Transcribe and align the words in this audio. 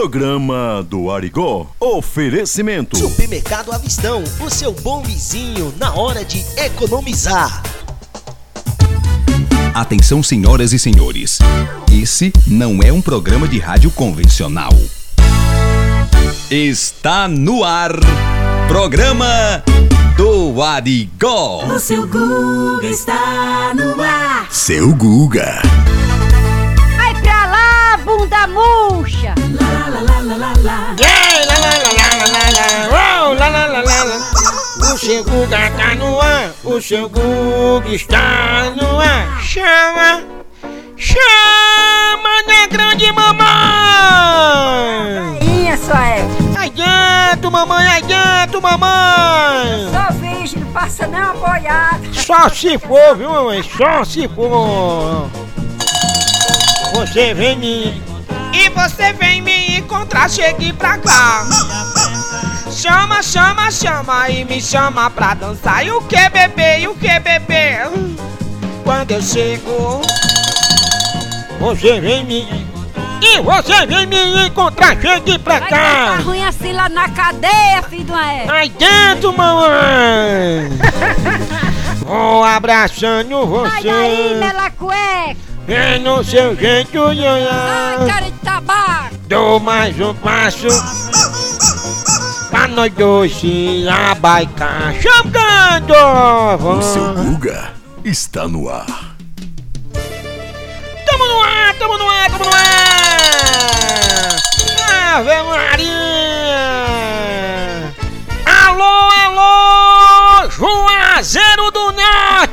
Programa 0.00 0.82
do 0.88 1.10
Arigó. 1.10 1.66
Oferecimento. 1.78 2.96
Supermercado 2.96 3.70
Avistão, 3.70 4.24
o 4.40 4.48
seu 4.48 4.72
bom 4.72 5.02
vizinho 5.02 5.74
na 5.76 5.92
hora 5.92 6.24
de 6.24 6.42
economizar. 6.56 7.62
Atenção, 9.74 10.22
senhoras 10.22 10.72
e 10.72 10.78
senhores. 10.78 11.38
Esse 11.92 12.32
não 12.46 12.80
é 12.82 12.90
um 12.90 13.02
programa 13.02 13.46
de 13.46 13.58
rádio 13.58 13.90
convencional. 13.90 14.72
Está 16.50 17.28
no 17.28 17.62
ar. 17.62 17.92
Programa 18.68 19.62
do 20.16 20.62
Arigó. 20.62 21.62
O 21.66 21.78
seu 21.78 22.06
Guga 22.06 22.86
está 22.86 23.74
no 23.74 24.00
ar. 24.00 24.50
Seu 24.50 24.94
Guga. 24.94 25.60
Vai 26.96 27.20
pra 27.20 27.46
lá, 27.46 27.98
bunda 28.02 28.46
murcha! 28.46 29.34
O 34.92 34.98
seu 34.98 35.22
Guga 35.24 35.70
tá 35.76 35.94
no 35.94 36.20
ar, 36.20 36.50
o 36.64 36.80
seu 36.80 37.06
Guga 37.08 37.88
está 37.94 38.72
no 38.74 38.98
ar. 38.98 39.42
Chama, 39.42 40.22
chama 40.96 42.42
na 42.46 42.66
grande 42.66 43.12
mamãe. 43.12 43.46
Rainha, 45.38 45.76
sua 45.76 46.08
é. 46.08 46.24
Aí 46.58 46.70
dentro, 46.70 47.50
mamãe, 47.50 47.86
aí 47.86 48.02
dentro, 48.02 48.62
mamãe. 48.62 49.90
Só 49.92 50.12
virgem, 50.14 50.60
não 50.60 50.72
passa 50.72 51.06
nem 51.06 51.20
uma 51.20 51.34
boiada. 51.34 52.00
Só 52.12 52.48
se 52.48 52.78
for, 52.78 53.16
viu, 53.16 53.28
mamãe? 53.30 53.62
Só 53.62 54.02
se 54.04 54.26
for. 54.28 55.30
Você 56.94 57.34
vem 57.34 57.56
me. 57.56 58.02
E 58.52 58.68
você 58.70 59.12
vem 59.12 59.42
me 59.42 59.69
encontrar, 59.90 60.30
chegue 60.30 60.72
pra 60.72 60.96
cá. 60.98 61.44
Chama, 62.70 63.20
chama, 63.22 63.70
chama 63.72 64.30
e 64.30 64.44
me 64.44 64.62
chama 64.62 65.10
pra 65.10 65.34
dançar. 65.34 65.84
E 65.84 65.90
o 65.90 66.00
que, 66.02 66.28
bebê? 66.30 66.78
E 66.80 66.88
o 66.88 66.94
que, 66.94 67.18
bebê? 67.18 67.78
Quando 68.84 69.10
eu 69.10 69.20
chego, 69.20 70.00
você 71.58 72.00
vem 72.00 72.24
me. 72.24 72.70
E 73.20 73.40
você 73.42 73.84
vem 73.86 74.06
me 74.06 74.46
encontrar, 74.46 74.96
chegue 75.00 75.38
pra 75.40 75.58
Vai 75.58 75.68
cá. 75.68 75.76
tá 75.76 76.16
ruim 76.22 76.42
assim 76.44 76.72
lá 76.72 76.88
na 76.88 77.08
cadeia, 77.08 77.82
filho 77.88 78.04
de 78.04 78.12
uma 78.12 78.32
é. 78.32 78.46
Aí 78.48 78.68
dentro, 78.70 79.36
mamãe! 79.36 80.70
Vou 82.06 82.44
abraçando 82.44 83.68
Sai 83.68 83.82
daí, 83.82 84.28
você. 84.28 84.34
mela 84.34 84.70
cueca. 84.70 85.36
Vem 85.66 86.00
no 86.00 86.24
seu 86.24 86.56
jeito 86.56 87.14
de 87.14 87.26
Ai, 87.26 88.08
cara. 88.08 88.29
Dou 89.30 89.60
mais 89.60 89.94
um 90.00 90.12
passo. 90.12 90.66
Pra 92.50 92.66
nós 92.66 92.92
dois 92.94 93.32
se 93.32 93.86
abaicar. 93.88 94.92
Chamando! 95.00 95.94
O 96.66 96.82
seu 96.82 97.14
Guga 97.14 97.72
está 98.04 98.48
no 98.48 98.68
ar. 98.68 99.14
Tamo 101.06 101.26
no 101.28 101.42
ar, 101.42 101.74
tamo 101.78 101.96
no 101.96 102.08
ar, 102.08 102.28
tamo 102.28 102.44
no 102.44 102.50
ar! 102.50 104.36
Ave 105.14 105.42
Maria! 105.44 105.94
Alô, 108.66 109.10
alô! 109.26 110.50
Juazeiro 110.50 111.70
do 111.70 111.92
Norte! 111.92 112.49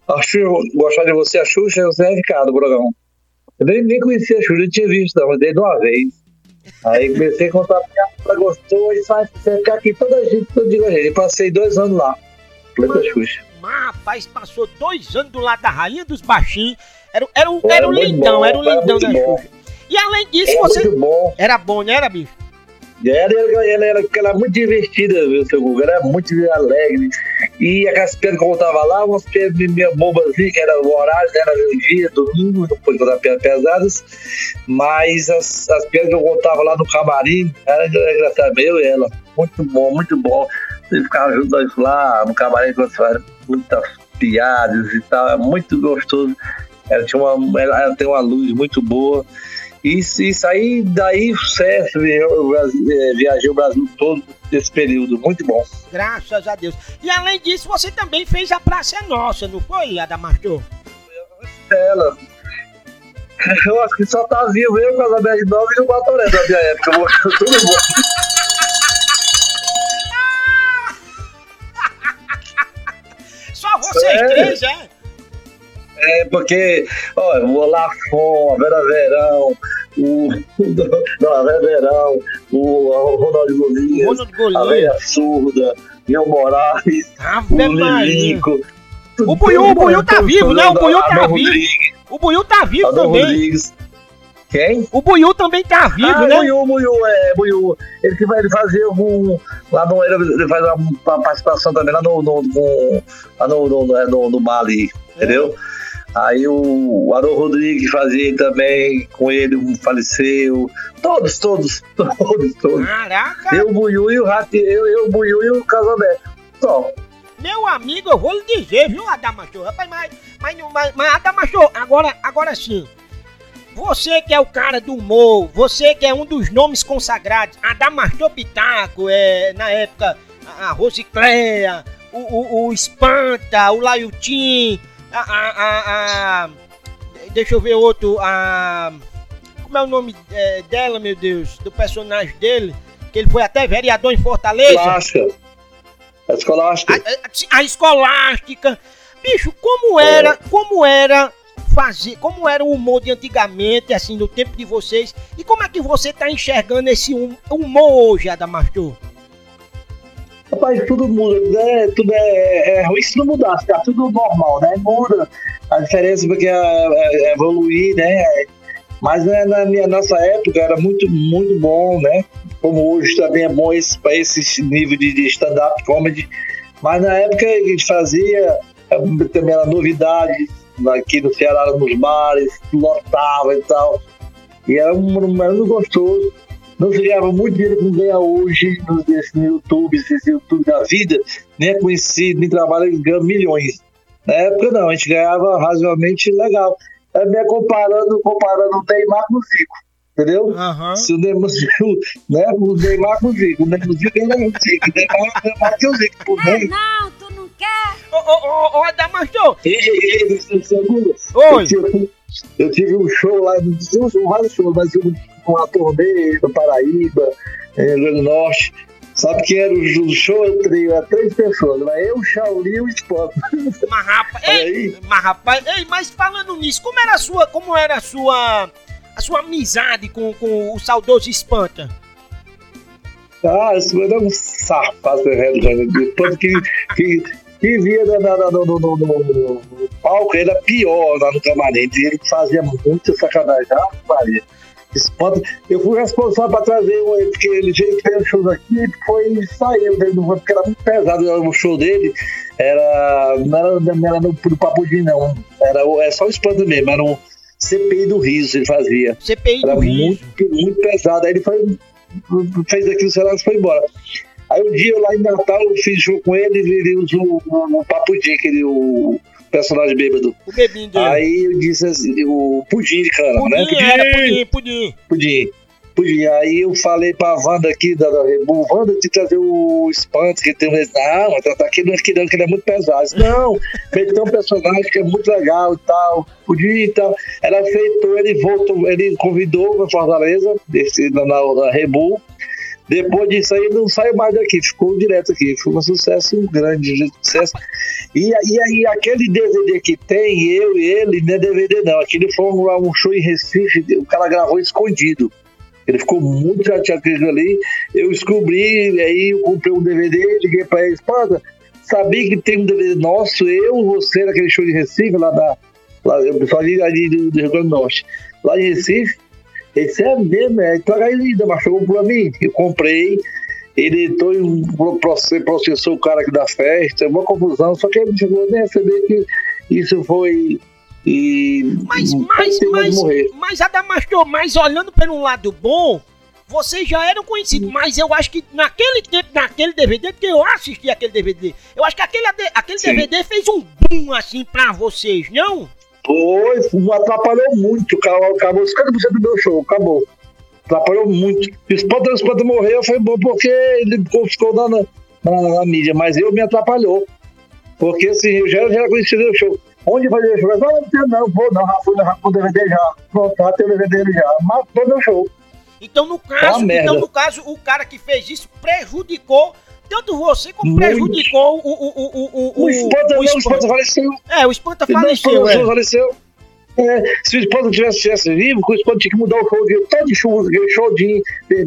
achou, 0.08 0.62
gostar 0.74 1.04
de 1.04 1.12
você, 1.12 1.38
a 1.38 1.44
Xuxa, 1.44 1.84
você 1.84 2.02
vai 2.04 2.16
ficar 2.16 2.44
do 2.44 2.54
programa. 2.54 2.90
Eu 3.58 3.66
nem, 3.66 3.82
nem 3.82 4.00
conhecia 4.00 4.38
a 4.38 4.42
Xuxa, 4.42 4.62
não 4.62 4.70
tinha 4.70 4.88
visto, 4.88 5.20
não, 5.20 5.28
mas 5.28 5.38
dei 5.38 5.52
de 5.52 5.60
uma 5.60 5.78
vez. 5.78 6.22
Aí 6.86 7.12
comecei 7.12 7.48
a 7.48 7.52
contar 7.52 7.76
a 7.76 7.80
piada, 7.80 8.12
ela 8.24 8.36
gostou, 8.36 8.92
e 8.94 9.02
vai 9.02 9.26
ficar 9.26 9.74
aqui 9.74 9.92
toda 9.92 10.16
a 10.16 10.24
gente, 10.24 10.46
todo 10.54 10.68
dia 10.70 10.80
a. 10.80 11.08
E 11.08 11.10
passei 11.12 11.50
dois 11.50 11.76
anos 11.76 11.98
lá, 11.98 12.16
planeta 12.74 13.02
Xuxa. 13.12 13.51
Mas, 13.62 13.84
rapaz, 13.86 14.26
passou 14.26 14.68
dois 14.78 15.14
anos 15.14 15.30
do 15.30 15.38
lado 15.38 15.62
da 15.62 15.70
rainha 15.70 16.04
dos 16.04 16.20
baixinhos, 16.20 16.76
era, 17.14 17.26
era, 17.32 17.48
o- 17.50 17.60
era, 17.64 17.74
Era 17.76 17.88
o 17.88 17.92
lindão, 17.92 18.38
bom, 18.40 18.44
era 18.44 18.58
o 18.58 18.68
era 18.68 18.80
lindão 18.80 18.98
da. 18.98 19.08
Xuxa. 19.12 19.48
E 19.88 19.96
além 19.96 20.26
disso, 20.30 20.52
É 20.52 20.56
você... 20.58 20.88
bom. 20.88 21.32
Era 21.38 21.56
bom, 21.58 21.82
né, 21.82 21.92
era, 21.94 22.08
bicho? 22.08 22.32
Ela, 23.04 23.32
ela, 23.32 23.66
ela, 23.66 23.84
era, 23.84 24.00
ela 24.00 24.28
era 24.28 24.34
muito 24.38 24.52
divertida, 24.52 25.14
viu, 25.28 25.44
seu 25.46 25.60
Google? 25.60 25.82
Era 25.82 26.00
muito 26.02 26.32
alegre. 26.52 27.08
E 27.58 27.88
aquelas 27.88 28.14
piadas 28.14 28.38
que 28.38 28.44
eu 28.44 28.48
contava 28.50 28.84
lá, 28.84 29.04
umas 29.04 29.24
piadas 29.24 29.56
meio 29.56 29.94
bobazinhas, 29.96 30.52
que 30.52 30.60
era 30.60 30.80
o 30.82 30.96
horário, 30.96 31.30
era 31.34 31.52
dia, 31.88 32.08
domingo, 32.10 32.60
não 32.68 32.76
pode 32.78 32.98
contar 32.98 33.16
piadas 33.18 33.42
pesadas. 33.42 34.04
Mas 34.68 35.28
as, 35.30 35.68
as 35.68 35.84
piadas 35.86 36.10
que 36.10 36.14
eu 36.14 36.20
contava 36.22 36.62
lá 36.62 36.76
no 36.76 36.86
camarim, 36.86 37.52
era 37.66 37.86
engraçado, 37.88 38.58
eu 38.60 38.78
e 38.78 38.86
ela. 38.86 39.08
Muito 39.36 39.64
bom, 39.64 39.90
muito 39.92 40.16
bom. 40.16 40.46
Você 40.88 41.02
ficava 41.02 41.32
junto 41.32 41.48
nós 41.50 41.76
lá 41.76 42.24
no 42.24 42.34
camarim, 42.34 42.72
quando 42.72 42.90
faz 42.94 43.20
muitas 43.52 43.84
piadas 44.18 44.92
e 44.94 45.00
tal, 45.02 45.28
é 45.28 45.36
muito 45.36 45.80
gostoso. 45.80 46.36
Ela, 46.90 47.04
tinha 47.04 47.22
uma, 47.22 47.60
ela, 47.60 47.82
ela 47.82 47.96
tem 47.96 48.06
uma 48.06 48.20
luz 48.20 48.52
muito 48.52 48.82
boa. 48.82 49.24
Isso, 49.82 50.22
isso 50.22 50.46
aí, 50.46 50.82
daí 50.82 51.34
sucesso, 51.34 51.98
viajei 51.98 53.50
o 53.50 53.54
Brasil 53.54 53.88
todo 53.98 54.22
nesse 54.50 54.70
período, 54.70 55.18
muito 55.18 55.44
bom. 55.44 55.64
Graças 55.90 56.46
a 56.46 56.54
Deus. 56.54 56.74
E 57.02 57.10
além 57.10 57.40
disso, 57.40 57.68
você 57.68 57.90
também 57.90 58.24
fez 58.24 58.52
a 58.52 58.60
Praça 58.60 58.96
é 58.96 59.06
Nossa, 59.08 59.48
não 59.48 59.60
foi, 59.60 59.98
Adamastor? 59.98 60.62
ela. 61.70 62.16
Eu 63.66 63.82
acho 63.82 63.96
que 63.96 64.06
só 64.06 64.22
tá 64.28 64.46
vivo 64.52 64.78
eu, 64.78 64.96
Casamento 64.96 65.44
de 65.44 65.50
Nova 65.50 65.66
e 65.76 65.80
o 65.80 65.86
Batoré 65.86 66.30
da 66.30 66.46
minha 66.46 66.58
época. 66.58 66.92
Todo 67.38 67.50
mundo. 67.50 68.31
Sério? 74.00 74.28
três, 74.28 74.62
é? 74.62 74.88
É, 76.04 76.24
porque, 76.24 76.86
olha, 77.14 77.44
o 77.44 77.56
Olafon, 77.56 78.54
a 78.54 78.56
Vera 78.58 78.84
Verão, 78.84 79.56
o. 79.98 80.28
Não, 81.20 81.32
a 81.32 81.42
Vera 81.44 81.60
Verão, 81.60 82.18
o, 82.50 82.88
o 82.88 83.16
Ronaldo 83.16 83.56
Golias, 83.56 84.08
Ronald 84.08 84.32
a. 84.36 84.64
Veia 84.64 84.96
Surda, 84.98 85.74
Ian 86.08 86.24
Moraes, 86.24 87.12
Ave 87.18 87.54
o. 87.54 87.68
Lilico. 88.00 88.60
O 89.20 89.36
Buiú, 89.36 89.70
o 89.70 89.74
Buiú 89.74 90.02
tá 90.02 90.20
vivo, 90.22 90.52
né? 90.54 90.66
O 90.66 90.74
Buiú 90.74 91.00
tá 91.00 91.26
vivo. 91.28 91.92
O 92.10 92.18
Buiú 92.18 92.44
tá 92.44 92.64
vivo 92.64 92.92
também. 92.92 93.22
Rodrigues. 93.22 93.72
Quem? 94.52 94.86
O 94.92 95.00
Buiú 95.00 95.32
também 95.32 95.64
tá 95.64 95.88
vivo, 95.88 96.08
ah, 96.10 96.26
né? 96.26 96.36
Buiú, 96.36 96.66
Buiú, 96.66 97.06
é, 97.06 97.34
Buiú. 97.34 97.76
Ele, 98.02 98.14
que 98.16 98.26
vai- 98.26 98.38
ele 98.38 98.50
fazia 98.50 98.86
um. 98.90 99.40
Lá 99.72 99.86
no. 99.86 100.04
Ele, 100.04 100.34
ele 100.34 100.46
faz 100.46 100.62
uma, 100.62 101.22
participação 101.22 101.72
também 101.72 101.94
lá 101.94 102.02
no. 102.02 102.22
no, 102.22 102.42
no, 102.42 103.02
lá 103.40 103.48
no, 103.48 103.66
no, 103.66 103.86
no, 103.86 104.06
no, 104.06 104.30
no 104.30 104.40
Mali, 104.40 104.90
entendeu? 105.16 105.54
Aí 106.14 106.46
o, 106.46 107.06
o 107.08 107.14
Adão 107.14 107.34
Rodrigues 107.34 107.90
fazia 107.90 108.36
também 108.36 109.08
com 109.12 109.32
ele, 109.32 109.56
um 109.56 109.74
faleceu. 109.74 110.70
Todos, 111.00 111.38
todos, 111.38 111.82
todos, 111.96 112.54
todos. 112.60 112.86
Caraca, 112.86 113.56
Eu, 113.56 113.70
o 113.70 113.72
Buiú 113.72 114.10
e 114.10 114.20
o 114.20 114.26
Rato, 114.26 114.54
eu, 114.54 114.86
eu, 114.86 115.06
o 115.06 115.10
Buiú 115.10 115.42
e 115.42 115.50
o 115.52 115.64
Casamé. 115.64 116.18
Só. 116.60 116.92
meu 117.40 117.66
amigo, 117.66 118.10
eu 118.10 118.18
vou 118.18 118.34
lhe 118.34 118.44
dizer, 118.44 118.90
viu, 118.90 119.08
Adamastor? 119.08 119.64
Rapaz, 119.64 119.88
mas, 119.88 120.10
mas, 120.42 120.56
mas, 120.70 120.92
mas 120.94 121.14
Adamastor, 121.14 121.70
agora, 121.74 122.14
agora 122.22 122.54
sim. 122.54 122.86
Você 123.74 124.20
que 124.22 124.34
é 124.34 124.38
o 124.40 124.46
cara 124.46 124.80
do 124.80 124.94
humor, 124.94 125.48
você 125.54 125.94
que 125.94 126.04
é 126.04 126.12
um 126.12 126.24
dos 126.26 126.50
nomes 126.50 126.82
consagrados, 126.82 127.58
Adamastor 127.62 128.30
Pitaco, 128.30 129.08
é, 129.08 129.52
na 129.54 129.70
época, 129.70 130.16
a, 130.46 130.68
a 130.68 130.72
Rosicléia, 130.72 131.84
o, 132.12 132.18
o, 132.18 132.66
o 132.68 132.72
Espanta, 132.72 133.70
o 133.72 133.80
Laiutim, 133.80 134.78
a, 135.10 135.20
a, 135.20 136.44
a, 136.44 136.50
Deixa 137.30 137.54
eu 137.54 137.60
ver 137.60 137.74
outro, 137.74 138.18
a... 138.20 138.92
Como 139.62 139.78
é 139.78 139.82
o 139.82 139.86
nome 139.86 140.14
é, 140.30 140.62
dela, 140.68 140.98
meu 141.00 141.16
Deus? 141.16 141.56
Do 141.58 141.72
personagem 141.72 142.36
dele? 142.36 142.74
Que 143.10 143.20
ele 143.20 143.30
foi 143.30 143.42
até 143.42 143.66
vereador 143.66 144.12
em 144.12 144.18
Fortaleza. 144.18 144.74
Escolástica. 144.74 145.34
A 146.28 146.32
escolástica. 146.34 146.94
A, 146.94 147.56
a- 147.56 147.58
a 147.58 147.62
escolástica. 147.62 148.78
Bicho, 149.22 149.50
como 149.62 149.98
era, 149.98 150.36
como 150.50 150.84
era 150.84 151.32
fazer, 151.72 152.16
como 152.18 152.48
era 152.48 152.64
o 152.64 152.70
humor 152.70 153.00
de 153.00 153.10
antigamente, 153.10 153.92
assim, 153.94 154.16
no 154.16 154.28
tempo 154.28 154.56
de 154.56 154.64
vocês, 154.64 155.14
e 155.36 155.42
como 155.44 155.62
é 155.62 155.68
que 155.68 155.80
você 155.80 156.12
tá 156.12 156.30
enxergando 156.30 156.90
esse 156.90 157.14
hum- 157.14 157.36
humor 157.50 158.10
hoje, 158.10 158.28
Adamastor? 158.28 158.92
Rapaz, 160.50 160.84
tudo 160.86 161.08
muda, 161.08 161.40
né? 161.50 161.88
Tudo 161.96 162.12
é, 162.12 162.80
é 162.80 162.86
ruim 162.86 163.00
se 163.00 163.16
não 163.16 163.24
mudar, 163.24 163.58
ficar 163.58 163.80
tudo 163.80 164.10
normal, 164.10 164.60
né? 164.60 164.74
Muda. 164.78 165.26
A 165.70 165.80
diferença 165.80 166.26
porque 166.26 166.46
é, 166.46 166.52
é, 166.52 167.30
é 167.30 167.32
evoluir, 167.32 167.96
né? 167.96 168.22
Mas 169.00 169.24
né, 169.24 169.44
na 169.46 169.64
minha 169.64 169.86
nossa 169.88 170.16
época 170.16 170.60
era 170.60 170.76
muito, 170.76 171.10
muito 171.10 171.58
bom, 171.58 171.98
né? 172.02 172.24
Como 172.60 172.94
hoje 172.94 173.16
também 173.16 173.44
é 173.44 173.48
bom 173.48 173.72
esse, 173.72 173.98
para 173.98 174.14
esse 174.14 174.62
nível 174.62 174.98
de, 174.98 175.12
de 175.14 175.26
stand-up 175.28 175.82
comedy. 175.84 176.28
Mas 176.82 177.02
na 177.02 177.14
época 177.14 177.46
a 177.46 177.68
gente 177.68 177.86
fazia, 177.86 178.58
eh, 178.90 178.98
também 179.32 179.54
era 179.54 179.64
novidade, 179.66 180.48
aqui 180.88 181.20
no 181.20 181.32
Ceará, 181.34 181.72
nos 181.76 181.98
bares, 181.98 182.60
lotava 182.72 183.54
e 183.54 183.62
tal. 183.62 184.00
E 184.68 184.78
era 184.78 184.94
um, 184.94 185.42
era 185.42 185.52
um 185.52 185.66
gostoso 185.66 186.32
não 186.82 186.90
se 186.90 187.00
ganhava 187.00 187.30
muito 187.30 187.54
dinheiro 187.54 187.76
como 187.76 187.92
ganha 187.92 188.18
hoje 188.18 188.76
no, 188.88 189.04
nesse, 189.06 189.38
no 189.38 189.44
YouTube, 189.44 189.96
esse 189.96 190.30
YouTube 190.30 190.64
da 190.64 190.82
vida, 190.82 191.16
nem 191.56 191.70
é 191.70 191.78
conhecido, 191.78 192.40
nem 192.40 192.48
trabalha 192.48 192.90
ganha 192.90 193.20
milhões. 193.20 193.80
Na 194.26 194.34
época 194.34 194.72
não, 194.72 194.88
a 194.88 194.92
gente 194.92 195.08
ganhava 195.08 195.60
razoavelmente 195.60 196.32
legal. 196.32 196.76
É 197.14 197.24
meio 197.24 197.46
comparando, 197.46 198.20
comparando 198.22 198.78
o 198.78 198.84
Neymar 198.88 199.22
com 199.28 199.36
o 199.36 199.42
Zico, 199.42 199.76
entendeu? 200.12 200.50
Aham. 200.58 200.96
Se 200.96 201.14
o 201.14 201.18
Neymar, 201.18 201.50
né, 202.28 202.46
o 202.52 202.74
Neymar 202.74 203.20
com 203.20 203.26
o 203.28 203.32
Zico, 203.32 203.62
o 203.62 203.66
Neymar 203.66 203.88
o 203.88 203.92
Zico 203.92 204.18
é 204.18 204.24
o 204.24 204.50
Zico, 204.60 204.90
o 204.90 204.92
Neymar 204.96 205.42
é 205.44 205.58
mais 205.60 205.76
que 205.76 205.86
o 205.86 205.96
Zico, 205.96 206.24
por 206.24 206.44
bem. 206.44 206.68
não? 206.68 207.21
Ô, 208.12 208.16
ô, 208.16 208.76
ô, 208.76 208.80
ô, 208.80 208.84
Adamastor! 208.84 209.56
Oi! 211.34 211.66
eu 212.58 212.70
tive, 212.70 212.96
um 212.96 213.08
show 213.08 213.42
lá, 213.42 213.54
vários 214.24 214.52
shows, 214.52 214.74
mas 214.74 214.94
um, 214.96 215.14
uma 215.46 215.66
turnê 215.68 216.38
no 216.42 216.50
Paraíba, 216.50 217.30
Grande 217.74 218.16
do 218.16 218.22
Norte. 218.22 218.72
Sabe 219.14 219.42
quem 219.42 219.58
era 219.58 219.74
o, 219.74 220.14
show? 220.14 220.44
Eu 220.44 220.62
treino, 220.62 220.92
era 220.92 221.06
três 221.06 221.34
pessoas, 221.34 221.82
era 221.82 222.00
eu, 222.00 222.16
o 222.16 222.24
Shaolin 222.24 222.70
e 222.70 222.80
o 222.80 222.88
Spot. 222.88 223.30
Mas 223.88 224.06
rapaz, 224.06 224.44
ei, 224.48 224.96
mas 225.06 225.22
rapaz, 225.22 225.66
ei, 225.66 225.84
mas 225.84 226.10
falando 226.10 226.56
nisso, 226.56 226.82
como 226.82 226.98
era 226.98 227.14
a 227.14 227.18
sua, 227.18 227.46
como 227.46 227.76
era 227.76 227.96
a 227.96 228.00
sua, 228.00 228.70
a 229.14 229.20
sua 229.20 229.40
amizade 229.40 230.08
com, 230.08 230.32
com 230.34 230.74
o 230.74 230.78
saudoso 230.80 231.28
Espanta? 231.28 231.88
Ah, 233.44 233.72
esse 233.76 234.00
era 234.00 234.18
um 234.18 234.30
safado, 234.30 235.24
cara. 235.24 235.86
Depois 235.92 236.36
que, 236.36 236.52
que, 236.96 237.22
que 237.62 237.78
via 237.78 238.04
no, 238.04 238.18
no, 238.18 238.64
no, 238.66 238.96
no- 238.96 238.96
no 238.96 239.62
palco, 240.02 240.36
era 240.36 240.54
pior 240.62 241.16
lá 241.18 241.30
no 241.32 241.40
camarim. 241.40 241.88
Ele 241.94 242.18
fazia 242.28 242.60
muita 242.62 243.14
sacanagem. 243.14 243.66
Ah, 243.70 243.86
Maria. 244.08 244.42
Espanta. 244.94 245.40
Eu 245.70 245.80
fui 245.80 245.98
responsável 245.98 246.50
para 246.50 246.64
trazer 246.64 247.00
um, 247.00 247.30
porque 247.30 247.48
ele 247.48 247.72
fez 247.72 248.20
o 248.20 248.24
show 248.26 248.42
daqui 248.42 248.64
e 248.84 249.06
foi 249.06 249.46
saiu 249.46 249.96
do- 249.98 250.22
porque 250.24 250.52
era 250.52 250.62
muito 250.64 250.82
pesado 250.84 251.24
o 251.48 251.52
show 251.52 251.78
dele. 251.78 252.12
Era, 252.58 253.36
não 253.46 253.58
era, 253.58 253.80
não 253.80 254.08
era 254.08 254.20
no, 254.20 254.36
no 254.50 254.56
Papudim, 254.58 255.00
não. 255.02 255.34
Era, 255.62 255.86
o- 255.86 256.02
é 256.02 256.10
só 256.10 256.26
o 256.26 256.30
espanta 256.30 256.64
mesmo, 256.66 256.90
era 256.90 257.02
um 257.02 257.16
CPI 257.58 258.06
do 258.06 258.18
riso 258.18 258.58
ele 258.58 258.66
fazia. 258.66 259.16
CPI 259.20 259.62
Era 259.64 259.74
do 259.76 259.80
Riso. 259.80 259.96
muito, 260.36 260.48
muito 260.54 260.80
pesado. 260.82 261.24
Aí 261.26 261.32
ele 261.32 261.40
foi, 261.40 261.78
fez 262.68 262.86
aquilo, 262.88 263.10
sei 263.10 263.22
lá, 263.24 263.34
e 263.34 263.38
foi 263.38 263.54
embora. 263.56 263.82
Aí 264.52 264.62
um 264.62 264.72
dia, 264.72 264.98
lá 265.00 265.14
em 265.14 265.20
Natal, 265.20 265.62
eu 265.62 265.76
fiz 265.76 265.98
show 266.00 266.20
com 266.24 266.36
ele, 266.36 266.58
ele 266.58 266.96
usou 266.96 267.42
o, 267.46 267.80
o 267.80 267.84
Papo 267.84 268.18
Di, 268.18 268.32
aquele 268.32 268.62
o 268.64 269.18
personagem 269.50 269.96
bêbado. 269.96 270.34
O 270.46 270.52
bebinho 270.52 270.88
dele. 270.88 271.04
Aí 271.04 271.44
eu 271.44 271.58
disse 271.58 271.86
assim, 271.86 272.14
o 272.24 272.64
pudim 272.68 273.02
de 273.02 273.10
cana, 273.10 273.48
né? 273.48 273.64
pudim, 273.64 273.82
era 273.82 274.04
pudim, 274.12 274.46
pudim. 274.46 274.94
pudim. 275.08 275.50
Pudim. 275.94 276.24
Aí 276.24 276.60
eu 276.60 276.74
falei 276.74 277.12
pra 277.12 277.36
Wanda 277.36 277.68
aqui, 277.68 277.94
da, 277.94 278.08
da 278.08 278.24
Rebu, 278.24 278.66
Wanda, 278.70 278.94
te 278.94 279.08
trazer 279.08 279.36
o 279.36 279.90
espanto, 279.90 280.40
que 280.40 280.54
tem 280.54 280.68
um. 280.68 280.72
Não, 280.72 281.40
tá, 281.42 281.54
tá 281.56 281.66
aqui 281.66 281.82
no 281.82 281.92
esquidão, 281.92 282.26
que 282.26 282.36
ele 282.36 282.44
é 282.44 282.46
muito 282.46 282.64
pesado. 282.64 283.02
Disse, 283.02 283.18
não, 283.18 283.58
ele 283.94 284.12
tem 284.12 284.22
um 284.22 284.26
personagem 284.26 284.82
que 284.84 284.98
é 284.98 285.04
muito 285.04 285.30
legal 285.30 285.74
e 285.74 285.78
tal, 285.86 286.26
pudim 286.46 286.66
e 286.66 286.88
tal. 286.88 287.14
Ela 287.42 287.60
aceitou, 287.60 288.18
ele 288.18 288.40
voltou, 288.40 288.90
ele 288.90 289.14
convidou 289.16 289.76
pra 289.76 289.90
Fortaleza, 289.90 290.54
esse, 290.72 291.10
na, 291.10 291.26
na, 291.26 291.54
na 291.54 291.70
Rebu. 291.70 292.20
Depois 292.92 293.26
disso 293.26 293.54
aí, 293.54 293.70
não 293.70 293.88
saiu 293.88 294.14
mais 294.14 294.34
daqui, 294.34 294.60
ficou 294.62 294.98
direto 294.98 295.32
aqui. 295.32 295.54
Foi 295.62 295.74
um 295.74 295.80
sucesso 295.80 296.38
um 296.38 296.46
grande 296.46 297.10
sucesso. 297.22 297.54
E, 298.14 298.30
aí, 298.34 298.86
aquele 298.86 299.30
DVD 299.30 299.80
que 299.80 299.96
tem, 299.96 300.52
eu 300.52 300.76
e 300.76 300.84
ele, 300.84 301.22
não 301.22 301.34
é 301.34 301.38
DVD 301.38 301.80
não. 301.82 302.00
Aquele 302.00 302.30
foi 302.34 302.44
um, 302.44 302.86
um 302.86 302.92
show 302.92 303.14
em 303.14 303.22
Recife, 303.22 303.82
o 303.96 304.04
cara 304.04 304.28
gravou 304.28 304.58
escondido. 304.58 305.32
Ele 305.86 305.98
ficou 305.98 306.20
muito 306.20 306.66
chateado 306.66 307.00
com 307.00 307.28
ali. 307.28 307.58
Eu 307.94 308.10
descobri, 308.10 309.00
aí 309.00 309.30
eu 309.30 309.40
comprei 309.40 309.72
um 309.72 309.82
DVD, 309.82 310.38
liguei 310.42 310.64
pra 310.66 310.84
ele, 310.84 310.92
espada, 310.92 311.40
sabia 311.82 312.28
que 312.28 312.36
tem 312.36 312.60
um 312.60 312.66
DVD 312.66 312.94
nosso, 312.94 313.48
eu, 313.48 313.86
você, 313.86 314.26
naquele 314.26 314.50
show 314.50 314.66
de 314.66 314.72
Recife, 314.72 315.16
lá 315.16 315.30
da. 315.30 315.56
Lá, 316.04 316.20
eu 316.20 316.34
pessoal 316.34 316.60
ali, 316.60 316.82
ali 316.82 317.08
do, 317.08 317.30
do 317.30 317.40
Rio 317.40 317.50
Grande 317.50 317.68
do 317.68 317.70
Norte. 317.70 318.04
Lá 318.44 318.60
em 318.60 318.68
Recife, 318.74 319.16
ele 319.74 319.86
disse, 319.86 320.02
é 320.02 320.16
mesmo, 320.18 320.60
é. 320.60 320.76
Então 320.76 320.96
ainda, 321.02 321.46
mas 321.46 321.62
chegou 321.62 321.84
pra 321.84 322.02
mim. 322.02 322.30
Eu 322.40 322.52
comprei, 322.52 323.18
ele 323.76 324.06
entrou 324.06 324.34
em 324.34 324.62
processo, 325.00 325.44
processou 325.44 325.94
o 325.94 325.98
cara 325.98 326.20
aqui 326.20 326.30
da 326.30 326.46
festa, 326.46 327.08
uma 327.08 327.22
confusão, 327.24 327.74
só 327.74 327.88
que 327.88 327.98
ele 327.98 328.16
chegou 328.16 328.44
a 328.44 328.46
nem 328.46 328.60
receber 328.62 329.00
que 329.06 329.26
isso 329.70 330.02
foi. 330.04 330.60
E. 331.04 331.78
Mas, 331.86 332.14
mas, 332.14 332.58
mas, 332.70 332.96
mas, 333.34 333.60
Adamastor, 333.60 334.26
mas 334.26 334.54
olhando 334.56 334.92
pelo 334.92 335.20
lado 335.20 335.50
bom, 335.50 336.00
vocês 336.46 336.86
já 336.86 337.08
eram 337.08 337.24
conhecidos, 337.24 337.70
mas 337.72 337.96
eu 337.96 338.12
acho 338.12 338.30
que 338.30 338.44
naquele 338.52 339.02
tempo, 339.02 339.28
naquele 339.32 339.72
DVD, 339.72 340.12
porque 340.12 340.26
eu 340.26 340.44
assisti 340.44 340.90
aquele 340.90 341.10
DVD, 341.10 341.54
eu 341.74 341.84
acho 341.84 341.96
que 341.96 342.02
aquele, 342.02 342.26
aquele 342.54 342.78
Sim. 342.78 342.94
DVD 342.94 343.24
fez 343.24 343.48
um 343.48 343.60
boom 343.60 344.12
assim 344.12 344.44
pra 344.44 344.70
vocês, 344.70 345.30
não? 345.30 345.68
Foi, 346.06 346.60
atrapalhou 346.92 347.56
muito. 347.56 347.96
Acabou, 347.96 348.36
acabou 348.36 348.62
50% 348.64 348.66
do 349.12 349.20
meu 349.20 349.38
show, 349.38 349.60
acabou. 349.68 350.02
Atrapalhou 350.64 351.06
muito. 351.08 351.48
O 351.70 351.74
Spot 351.74 352.06
o 352.06 352.14
Spot 352.14 352.42
morreu 352.44 352.82
foi 352.84 352.98
bom 352.98 353.16
porque 353.18 353.48
ele 353.48 354.02
ficou 354.28 354.54
na, 354.54 354.68
na, 354.68 355.42
na- 355.42 355.66
mídia, 355.66 355.94
mas 355.94 356.16
eu 356.16 356.32
me 356.32 356.40
atrapalhou. 356.40 357.06
Porque 357.78 358.08
assim, 358.08 358.30
eu 358.30 358.48
já, 358.48 358.68
já 358.68 358.80
era 358.80 358.88
conhecido 358.88 359.22
no 359.24 359.34
show. 359.34 359.58
Onde 359.86 360.08
fazer 360.08 360.38
show? 360.38 360.50
Não, 360.58 360.70
não 360.92 361.08
não, 361.08 361.28
vou 361.30 361.48
não, 361.52 361.66
já 361.66 361.74
fui, 361.84 361.96
já 361.96 362.16
o 362.22 362.30
DVD 362.30 362.68
já. 362.68 362.94
Pronto, 363.10 363.34
já 363.36 363.52
tem 363.52 363.66
o 363.66 363.78
DVD 363.78 364.12
já. 364.12 364.36
Matou 364.42 364.86
meu 364.86 365.00
show. 365.02 365.28
Então, 365.80 366.06
no 366.06 366.16
Tá 366.18 366.38
caso, 366.38 366.60
merda. 366.64 366.82
então, 366.84 367.00
no 367.00 367.08
caso, 367.08 367.42
o 367.44 367.58
cara 367.58 367.84
que 367.84 367.98
fez 367.98 368.30
isso 368.30 368.48
prejudicou 368.60 369.52
tanto 369.94 370.16
você 370.18 370.52
como 370.52 370.72
Muito. 370.72 370.84
prejudicou 370.86 371.58
o. 371.58 371.68
O, 371.68 371.88
o, 371.88 372.20
o, 372.24 372.62
o, 372.62 372.64
O 372.64 372.70
espanta 372.70 373.14
não, 373.14 373.20
o 373.20 373.24
espanta 373.24 373.38
Espanta. 373.38 373.68
faleceu. 373.68 374.10
É, 374.30 374.46
o 374.46 374.50
Espanta 374.50 374.86
não, 374.88 375.00
faleceu, 375.00 375.42
o 375.42 375.48
é. 375.48 375.50
espanta 375.52 375.66
faleceu. 375.66 376.10
É, 376.74 377.02
se 377.22 377.36
o 377.36 377.40
esposa 377.40 377.70
tivesse, 377.70 378.00
tivesse 378.00 378.34
vivo, 378.34 378.60
o 378.66 378.74
esposa 378.74 378.98
tinha 378.98 379.10
que 379.10 379.18
mudar 379.18 379.36
o 379.36 379.46
show 379.46 379.66
de 379.66 379.78
todo 379.90 380.04
de 380.06 380.14
show, 380.14 380.42
show 380.70 380.94
de 380.94 381.22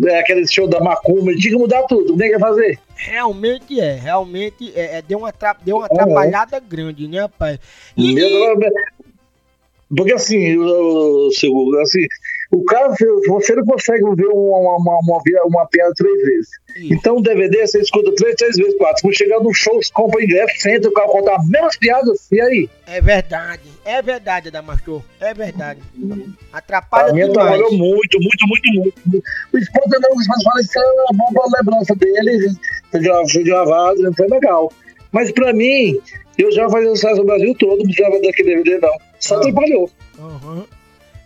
é, 0.07 0.19
aquele 0.19 0.47
show 0.47 0.67
da 0.67 0.79
Macumba, 0.79 1.31
tinha 1.35 1.51
que 1.53 1.59
mudar 1.59 1.83
tudo, 1.83 2.15
nem 2.17 2.31
quer 2.31 2.39
fazer. 2.39 2.79
Realmente 2.95 3.79
é, 3.79 3.93
realmente 3.93 4.73
é, 4.75 4.97
é, 4.97 5.01
deu 5.03 5.19
uma, 5.19 5.31
tra- 5.31 5.55
deu 5.63 5.77
uma 5.77 5.85
atrapalhada 5.85 6.59
grande, 6.59 7.07
né, 7.07 7.21
rapaz? 7.21 7.59
E, 7.95 8.17
e- 8.19 8.71
Porque 9.95 10.13
assim, 10.13 10.57
o, 10.57 11.29
seu, 11.33 11.51
assim, 11.83 12.01
o 12.51 12.63
cara, 12.63 12.89
você 13.27 13.55
não 13.55 13.65
consegue 13.65 14.03
ver 14.15 14.27
uma, 14.27 14.77
uma, 14.77 14.99
uma, 14.99 15.21
uma, 15.45 15.67
piada 15.67 15.91
três 15.95 16.21
vezes. 16.23 16.49
Isso. 16.77 16.93
Então 16.93 17.17
o 17.17 17.21
DVD 17.21 17.65
você 17.65 17.79
escuta 17.79 18.13
três, 18.15 18.35
três 18.35 18.55
vezes, 18.57 18.75
quatro. 18.77 19.01
Quando 19.01 19.15
chegar 19.17 19.39
no 19.39 19.53
show, 19.53 19.81
você 19.81 19.91
compra 19.93 20.23
ingresso, 20.23 20.53
senta, 20.59 20.87
o 20.89 20.91
cara 20.93 21.07
conta 21.07 21.35
as 21.35 21.47
mesmas 21.49 21.77
piadas, 21.77 22.27
e 22.31 22.39
aí? 22.41 22.69
é 22.87 23.01
verdade, 23.01 23.61
é 23.83 24.01
verdade, 24.01 24.51
Damastor, 24.51 25.01
é 25.19 25.33
verdade. 25.33 25.79
Atrapalha 26.53 27.09
A 27.09 27.13
minha 27.13 27.31
trabalhou 27.31 27.71
muito, 27.71 28.19
muito, 28.19 28.47
muito, 28.47 28.73
muito. 29.05 29.23
O 29.53 29.57
esposa 29.57 29.99
não, 30.01 30.15
o 30.17 30.21
esposa 30.21 30.43
fala 30.43 30.61
isso 30.61 30.79
é 30.79 31.11
uma 31.13 31.31
boa 31.31 31.47
lembrança 31.57 31.95
dele, 31.95 32.49
foi 32.91 32.99
gra- 33.01 33.27
foi 33.31 33.43
gravado, 33.43 34.13
foi 34.15 34.27
legal. 34.27 34.71
Mas 35.11 35.31
pra 35.31 35.53
mim, 35.53 35.97
eu 36.37 36.51
já 36.51 36.69
fazia 36.69 36.89
sucesso 36.89 37.17
no 37.17 37.25
Brasil 37.25 37.55
todo, 37.57 37.77
não 37.79 37.85
precisava 37.85 38.19
daquele 38.21 38.55
DVD 38.55 38.77
não. 38.79 38.93
Só 39.19 39.35
Ah. 39.35 39.37
atrapalhou. 39.39 39.89
Uhum. 40.19 40.63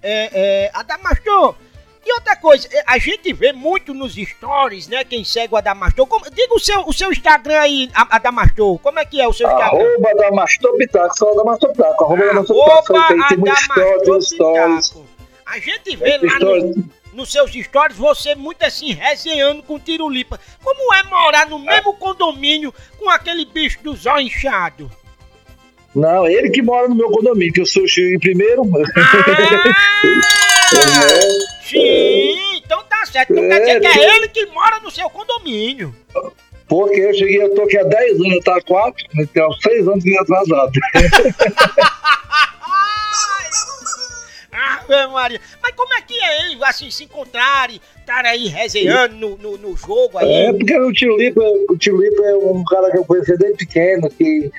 É, 0.02 0.30
é, 0.34 0.72
Adamastor, 0.74 1.56
e 2.06 2.14
outra 2.14 2.36
coisa, 2.36 2.68
é, 2.72 2.84
a 2.88 2.98
gente 2.98 3.32
vê 3.34 3.54
muito 3.54 3.94
nos 3.94 4.16
stories, 4.16 4.88
né, 4.88 5.04
quem 5.04 5.24
segue 5.24 5.54
o 5.54 5.58
Adamastor. 5.58 6.08
Como, 6.08 6.26
diga 6.32 6.54
o 6.56 6.60
seu, 6.60 6.82
o 6.88 6.94
seu 6.94 7.12
Instagram 7.12 7.60
aí, 7.60 7.90
Adamastor, 7.94 8.80
como 8.80 9.00
é 9.00 9.06
que 9.06 9.22
é 9.22 9.28
o 9.28 9.34
seu 9.34 9.48
Instagram? 9.48 9.80
Arroba 9.80 10.16
da 10.16 10.32
Mastor 10.32 10.78
Pitaco, 10.78 11.18
só 11.18 11.36
da 11.36 11.44
Mastor 11.44 11.72
Pitaco. 11.72 12.06
Arroba 12.06 12.26
da 12.26 12.34
Mastor 12.34 12.66
Pitaco. 12.66 12.98
Arroba 12.98 13.28
Tem, 13.28 13.38
muito 13.38 13.56
stories, 13.62 13.78
Adamastor 13.78 14.22
stories. 14.22 14.94
A 15.46 15.60
gente 15.60 15.96
vê 15.96 16.18
lá 16.18 16.36
Stories. 16.36 16.76
no, 16.78 16.90
nos 17.14 17.32
seus 17.32 17.52
stories 17.52 17.98
você 17.98 18.34
muito 18.34 18.64
assim, 18.64 18.94
resenhando 18.94 19.62
com 19.62 19.80
tirulipa. 19.80 20.40
Como 20.64 20.94
é 20.94 21.04
morar 21.04 21.48
no 21.48 21.60
mesmo 21.60 21.94
condomínio 21.96 22.74
com 22.98 23.10
aquele 23.10 23.46
bicho 23.46 23.84
do 23.84 23.96
zóio 23.96 24.26
inchado? 24.26 24.90
Não, 25.96 26.28
ele 26.28 26.50
que 26.50 26.62
mora 26.62 26.88
no 26.88 26.96
meu 26.96 27.10
condomínio, 27.10 27.54
que 27.54 27.62
eu 27.62 27.66
sou 27.66 27.84
o 27.84 28.20
primeiro. 28.20 28.64
Ah, 28.64 28.84
sim, 31.68 32.58
então 32.58 32.84
tá 32.84 33.06
certo. 33.06 33.34
Então 33.34 33.48
quer 33.48 33.80
dizer 33.80 33.80
que 33.82 33.88
é 33.88 34.16
ele 34.16 34.28
que 34.28 34.46
mora 34.48 34.80
no 34.80 34.92
seu 34.92 35.10
condomínio. 35.10 35.96
Porque 36.68 37.00
eu 37.00 37.14
cheguei, 37.16 37.42
eu 37.42 37.56
tô 37.56 37.64
aqui 37.64 37.78
há 37.80 37.84
10 37.84 38.22
anos, 38.22 38.44
tá 38.44 38.56
há 38.56 38.62
4, 38.62 39.06
então 39.18 39.52
6 39.54 39.88
anos 39.88 40.04
que 40.04 40.18
atrasado. 40.20 40.72
Ave 44.52 45.08
Maria. 45.08 45.42
Mas 45.62 45.76
como 45.76 45.94
é 45.94 46.02
que 46.02 46.14
é, 46.14 46.48
hein? 46.48 46.60
Assim, 46.64 46.92
se 46.92 47.04
encontrarem, 47.06 47.80
estar 48.00 48.26
aí 48.26 48.48
resenhando 48.48 49.16
no, 49.16 49.38
no, 49.38 49.58
no 49.58 49.78
jogo 49.78 50.18
aí. 50.18 50.32
É, 50.32 50.54
porque 50.54 50.78
o 50.80 50.92
Tio 50.92 51.18
Lipa, 51.18 51.42
o 51.70 51.78
Tio 51.78 52.00
Lipa 52.02 52.24
é 52.24 52.36
um 52.36 52.64
cara 52.66 52.92
que 52.92 52.98
eu 52.98 53.06
conheci 53.06 53.38
desde 53.38 53.66
pequeno, 53.66 54.10
que 54.10 54.52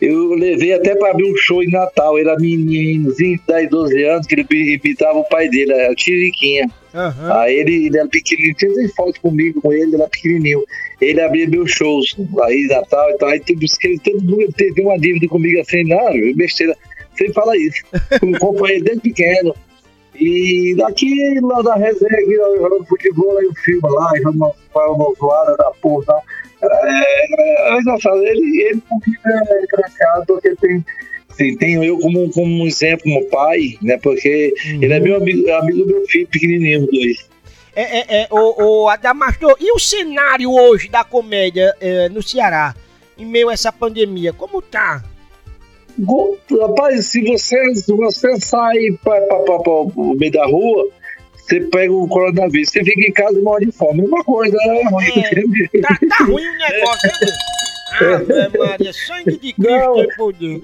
eu 0.00 0.34
levei 0.34 0.72
até 0.72 0.94
pra 0.94 1.10
abrir 1.10 1.30
um 1.30 1.36
show 1.36 1.62
em 1.62 1.70
Natal. 1.70 2.18
Ele 2.18 2.28
era 2.28 2.38
meninozinho, 2.38 3.38
10, 3.46 3.70
12 3.70 4.02
anos, 4.04 4.26
que 4.26 4.34
ele 4.34 4.80
imitava 4.82 5.18
o 5.18 5.24
pai 5.24 5.48
dele, 5.48 5.72
a 5.72 5.94
Tiriquinha. 5.94 6.68
Aham. 6.94 7.40
Aí 7.40 7.56
ele, 7.56 7.86
ele 7.86 7.98
era 7.98 8.08
pequenininho, 8.08 8.54
tinha 8.54 8.88
foto 8.94 9.20
comigo, 9.20 9.60
com 9.60 9.72
ele, 9.72 9.82
ele 9.82 9.94
era 9.96 10.08
pequenininho. 10.08 10.62
Ele 11.00 11.20
abria 11.20 11.48
meus 11.48 11.70
shows 11.70 12.16
aí 12.42 12.64
em 12.64 12.68
Natal 12.68 13.10
e 13.10 13.18
tal. 13.18 13.28
Aí 13.28 13.40
tudo, 13.40 13.66
todo 14.02 14.24
mundo 14.24 14.52
teve 14.56 14.82
uma 14.82 14.98
dívida 14.98 15.28
comigo 15.28 15.60
assim, 15.60 15.84
não, 15.84 16.34
besteira. 16.34 16.76
Sempre 17.16 17.32
fala 17.32 17.56
isso. 17.56 17.84
Eu 18.22 18.34
acompanhei 18.36 18.76
ele 18.76 18.84
desde 18.84 19.02
pequeno. 19.02 19.54
E 20.16 20.74
daqui, 20.76 21.40
lá 21.40 21.60
da 21.62 21.74
resenha, 21.74 22.12
aqui, 22.12 22.34
jogando 22.34 22.86
futebol, 22.86 23.36
aí 23.36 23.46
o 23.46 23.54
filme 23.54 23.80
lá, 23.82 24.10
jogando 24.16 24.36
uma, 24.36 24.86
uma 24.86 25.14
zoada 25.18 25.56
da 25.56 25.70
porra 25.80 26.02
e 26.02 26.06
tal. 26.06 26.22
É, 26.64 27.74
é, 27.74 27.80
engraçado. 27.80 28.22
Ele, 28.24 28.62
ele 28.62 28.82
comigo 28.88 29.20
é 29.24 29.62
engraçado 29.62 30.26
porque 30.26 30.54
tem. 30.56 30.84
Assim, 31.28 31.56
tenho 31.56 31.82
eu 31.82 31.98
como, 31.98 32.30
como 32.30 32.62
um 32.62 32.66
exemplo, 32.66 33.02
como 33.04 33.24
pai, 33.28 33.76
né? 33.82 33.98
Porque 33.98 34.54
ele 34.80 34.92
é 34.92 35.00
meu 35.00 35.16
amigo, 35.16 35.50
amigo 35.52 35.78
do 35.80 35.86
meu 35.86 36.06
filho 36.06 36.28
pequenininho, 36.28 36.86
dois. 36.86 37.28
É, 37.76 37.82
é, 37.82 38.22
é, 38.22 38.28
o, 38.30 38.82
o 38.84 38.88
Adamastor, 38.88 39.56
e 39.60 39.72
o 39.72 39.80
cenário 39.80 40.52
hoje 40.52 40.88
da 40.88 41.02
comédia 41.02 41.74
é, 41.80 42.08
no 42.08 42.22
Ceará, 42.22 42.72
em 43.18 43.26
meio 43.26 43.48
a 43.48 43.52
essa 43.52 43.72
pandemia, 43.72 44.32
como 44.32 44.62
tá? 44.62 45.02
Rapaz, 46.60 47.06
se 47.06 47.22
você, 47.22 47.74
se 47.74 47.92
você 47.92 48.40
sai 48.40 48.78
para 49.02 49.20
o 49.96 50.14
meio 50.16 50.32
da 50.32 50.46
rua, 50.46 50.88
você 51.46 51.60
pega 51.60 51.92
o 51.92 52.08
coronavírus. 52.08 52.70
Você 52.70 52.82
fica 52.84 53.00
em 53.08 53.12
casa 53.12 53.38
e 53.38 53.42
morre 53.42 53.66
de 53.66 53.72
fome. 53.72 54.02
Uma 54.02 54.24
coisa, 54.24 54.56
é 54.56 54.84
ruim. 54.88 55.04
É, 55.16 55.80
tá, 55.80 55.98
tá 56.08 56.24
ruim 56.24 56.42
o 56.46 56.58
negócio, 56.58 57.10
né? 57.20 57.32
Ave 58.46 58.58
Maria, 58.58 58.92
sangue 58.92 59.38
de 59.38 59.52
Cristo 59.52 60.16
poder. 60.16 60.60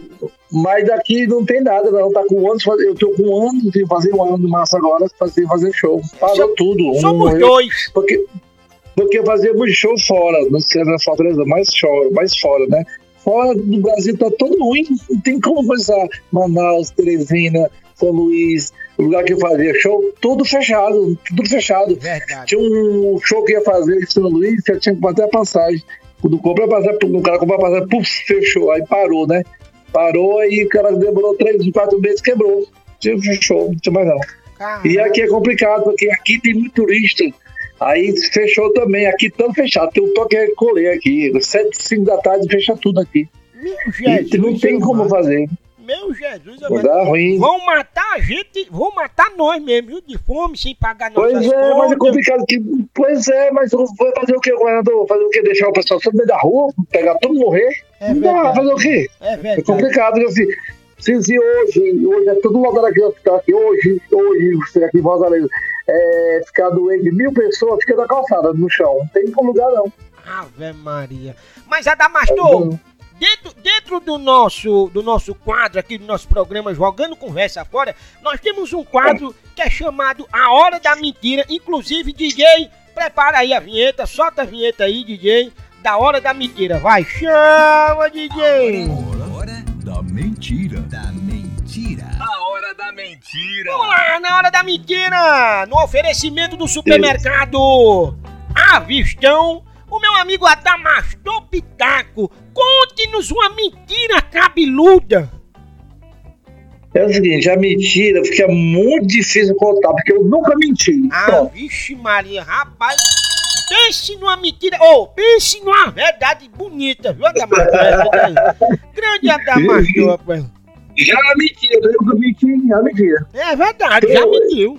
Mas 0.50 0.84
daqui 0.86 1.26
não 1.28 1.44
tem 1.44 1.60
nada, 1.62 1.90
não. 1.90 2.10
Tá 2.12 2.24
com 2.28 2.50
anos, 2.50 2.64
eu 2.66 2.94
tô 2.94 3.10
com 3.12 3.22
um 3.22 3.48
ano, 3.50 3.72
sem 3.72 3.86
fazer 3.86 4.12
um 4.14 4.22
ano 4.34 4.38
de 4.44 4.48
massa 4.50 4.78
agora, 4.78 5.06
sem 5.28 5.46
fazer 5.46 5.72
show. 5.74 6.00
Parou 6.18 6.34
So- 6.36 6.54
tudo. 6.56 6.90
Um 6.90 7.00
Somos 7.00 7.18
morreu. 7.30 7.46
dois. 7.46 7.90
Porque, 7.94 8.24
porque 8.96 9.22
fazíamos 9.22 9.70
show 9.72 9.96
fora, 10.00 10.38
não 10.50 10.60
sei 10.60 10.82
na 10.82 10.98
Fortaleza, 10.98 11.44
mais 11.46 11.68
fora, 11.76 12.10
mais 12.10 12.36
fora, 12.36 12.66
né? 12.66 12.84
Fora 13.22 13.54
do 13.54 13.78
Brasil 13.80 14.16
tá 14.18 14.28
todo 14.38 14.58
ruim, 14.58 14.84
não 15.08 15.20
tem 15.20 15.38
como 15.40 15.64
começar. 15.64 16.08
Manaus, 16.32 16.90
Teresina, 16.90 17.70
São 17.94 18.10
Luís, 18.10 18.72
o 19.00 19.04
lugar 19.04 19.24
que 19.24 19.32
eu 19.32 19.38
fazia 19.38 19.72
show, 19.74 20.12
tudo 20.20 20.44
fechado, 20.44 21.18
tudo 21.26 21.48
fechado. 21.48 21.96
Verdade. 21.96 22.46
Tinha 22.46 22.60
um 22.60 23.18
show 23.22 23.42
que 23.44 23.52
ia 23.52 23.62
fazer 23.62 23.98
em 23.98 24.06
São 24.06 24.24
Luís, 24.24 24.62
você 24.62 24.78
tinha 24.78 24.94
que 24.94 25.00
bater 25.00 25.24
a 25.24 25.28
passagem. 25.28 25.82
Quando 26.20 26.38
compra 26.38 26.66
a 26.66 26.68
passagem, 26.68 26.98
o 27.02 27.22
cara 27.22 27.38
comprou 27.38 27.58
a 27.58 27.62
passagem, 27.62 27.88
puf, 27.88 28.08
fechou, 28.26 28.70
aí 28.70 28.84
parou, 28.86 29.26
né? 29.26 29.42
Parou 29.92 30.44
e 30.44 30.64
o 30.64 30.68
cara 30.68 30.92
demorou 30.92 31.34
três, 31.34 31.68
quatro 31.70 31.98
meses, 32.00 32.20
quebrou. 32.20 32.66
Fechou, 33.00 33.68
não 33.68 33.76
tinha 33.76 33.92
mais 33.92 34.06
não. 34.06 34.18
Caramba. 34.58 34.86
E 34.86 35.00
aqui 35.00 35.22
é 35.22 35.26
complicado, 35.26 35.84
porque 35.84 36.10
aqui 36.10 36.38
tem 36.38 36.52
muito 36.52 36.74
turista. 36.74 37.24
Aí 37.80 38.14
fechou 38.30 38.70
também, 38.74 39.06
aqui 39.06 39.30
tudo 39.30 39.54
fechado. 39.54 39.90
Tem 39.90 40.04
um 40.04 40.12
toque 40.12 40.36
recolher 40.36 40.90
aqui. 40.90 41.32
Sete, 41.40 41.82
cinco 41.82 42.04
da 42.04 42.18
tarde 42.18 42.46
fecha 42.46 42.76
tudo 42.76 43.00
aqui. 43.00 43.26
E 44.02 44.36
não 44.36 44.58
tem 44.58 44.78
como 44.78 45.08
fazer. 45.08 45.48
Meu 45.80 46.12
Jesus, 46.14 46.62
amado. 46.62 46.82
dar 46.82 47.02
ruim. 47.04 47.38
Vão 47.38 47.64
matar 47.64 48.14
a 48.14 48.20
gente, 48.20 48.68
vão 48.70 48.94
matar 48.94 49.30
nós 49.36 49.62
mesmo, 49.62 49.88
viu? 49.88 50.00
De 50.00 50.18
fome, 50.18 50.56
sem 50.56 50.74
pagar 50.74 51.10
nossas 51.10 51.32
Pois 51.32 51.52
é, 51.52 51.74
mas 51.74 51.92
é 51.92 51.96
complicado 51.96 52.44
que. 52.46 52.60
Pois 52.94 53.28
é, 53.28 53.50
mas 53.50 53.70
vai 53.72 54.12
fazer 54.20 54.36
o 54.36 54.40
quê, 54.40 54.52
governador? 54.52 55.06
Fazer 55.06 55.24
o 55.24 55.30
quê? 55.30 55.42
Deixar 55.42 55.68
o 55.68 55.72
pessoal 55.72 56.00
só 56.00 56.10
no 56.10 56.16
meio 56.16 56.28
da 56.28 56.38
rua, 56.38 56.72
pegar 56.90 57.14
todo 57.18 57.32
mundo 57.34 57.44
morrer? 57.46 57.70
É 58.00 58.12
não 58.14 58.20
dá, 58.20 58.54
fazer 58.54 58.72
o 58.72 58.76
quê? 58.76 59.06
É 59.20 59.32
É 59.32 59.36
verdade. 59.36 59.62
complicado, 59.64 60.12
porque 60.14 60.26
assim, 60.26 60.46
se, 60.98 61.22
se 61.22 61.38
hoje, 61.38 62.06
hoje 62.06 62.28
é 62.28 62.34
todo 62.36 62.58
lugar 62.60 62.84
aqui 62.84 63.00
no 63.00 63.08
hospital 63.08 63.36
aqui, 63.36 63.54
hoje, 63.54 64.00
hoje, 64.12 64.50
você 64.56 64.84
aqui 64.84 64.98
em 64.98 65.02
Fortaleza, 65.02 65.48
é, 65.88 66.42
ficar 66.46 66.70
doente 66.70 67.10
mil 67.10 67.32
pessoas, 67.32 67.78
fica 67.84 67.96
na 67.96 68.06
calçada, 68.06 68.52
no 68.52 68.68
chão. 68.68 68.98
Não 68.98 69.06
tem 69.08 69.30
como 69.32 69.52
lugar, 69.52 69.70
não. 69.70 69.92
Ave 70.26 70.72
Maria. 70.74 71.34
Mas, 71.66 71.86
Adamastor, 71.86 72.74
dentro, 73.20 73.52
dentro 73.62 74.00
do, 74.00 74.16
nosso, 74.16 74.90
do 74.92 75.02
nosso 75.02 75.34
quadro 75.34 75.78
aqui, 75.78 75.98
do 75.98 76.06
nosso 76.06 76.26
programa 76.26 76.74
Jogando 76.74 77.14
Conversa 77.14 77.64
Fora, 77.66 77.94
nós 78.22 78.40
temos 78.40 78.72
um 78.72 78.82
quadro 78.82 79.34
que 79.54 79.60
é 79.60 79.68
chamado 79.68 80.26
A 80.32 80.50
Hora 80.50 80.80
da 80.80 80.96
Mentira. 80.96 81.44
Inclusive, 81.50 82.14
DJ, 82.14 82.70
prepara 82.94 83.38
aí 83.38 83.52
a 83.52 83.60
vinheta, 83.60 84.06
solta 84.06 84.42
a 84.42 84.46
vinheta 84.46 84.84
aí, 84.84 85.04
DJ, 85.04 85.52
da 85.82 85.98
Hora 85.98 86.20
da 86.20 86.32
Mentira. 86.32 86.78
Vai, 86.78 87.04
chama, 87.04 88.08
DJ! 88.10 88.88
Hora 88.88 89.62
da 89.84 90.02
mentira. 90.02 90.80
Da 90.80 91.12
mentira. 91.12 92.04
A 92.18 92.48
hora 92.48 92.74
da 92.74 92.92
mentira. 92.92 93.70
Vamos 93.70 93.88
lá, 93.88 94.20
na 94.20 94.36
hora 94.36 94.50
da 94.50 94.62
mentira! 94.62 95.66
No 95.66 95.82
oferecimento 95.82 96.56
do 96.56 96.66
supermercado 96.66 98.16
Avistão, 98.54 99.62
o 100.00 100.02
meu 100.02 100.14
amigo 100.14 100.46
Adamastor 100.46 101.46
Pitaco, 101.48 102.32
conte-nos 102.54 103.30
uma 103.30 103.50
mentira 103.50 104.22
cabeluda. 104.22 105.30
É 106.94 107.04
o 107.04 107.12
seguinte, 107.12 107.48
a 107.50 107.56
mentira 107.56 108.24
fica 108.24 108.48
muito 108.48 109.06
difícil 109.06 109.54
contar, 109.56 109.92
porque 109.92 110.12
eu 110.12 110.24
nunca 110.24 110.56
menti. 110.56 111.08
Ah, 111.12 111.26
Pronto. 111.26 111.52
vixe 111.52 111.94
Maria, 111.94 112.42
rapaz, 112.42 112.96
pense 113.68 114.16
numa 114.16 114.36
mentira, 114.38 114.78
ou 114.80 115.06
pense 115.08 115.60
numa 115.60 115.90
verdade 115.90 116.48
bonita, 116.48 117.12
viu 117.12 117.26
Adamastor? 117.26 118.10
Daí. 118.10 118.34
Grande 118.96 119.30
Adamastor, 119.30 120.08
rapaz. 120.08 120.44
Já 120.96 121.18
mentia, 121.36 121.78
eu 121.80 121.92
nunca 122.00 122.14
menti, 122.16 122.68
já 122.68 122.82
mentia. 122.82 123.26
É 123.34 123.54
verdade, 123.54 124.12
já 124.12 124.26
mentiu. 124.26 124.78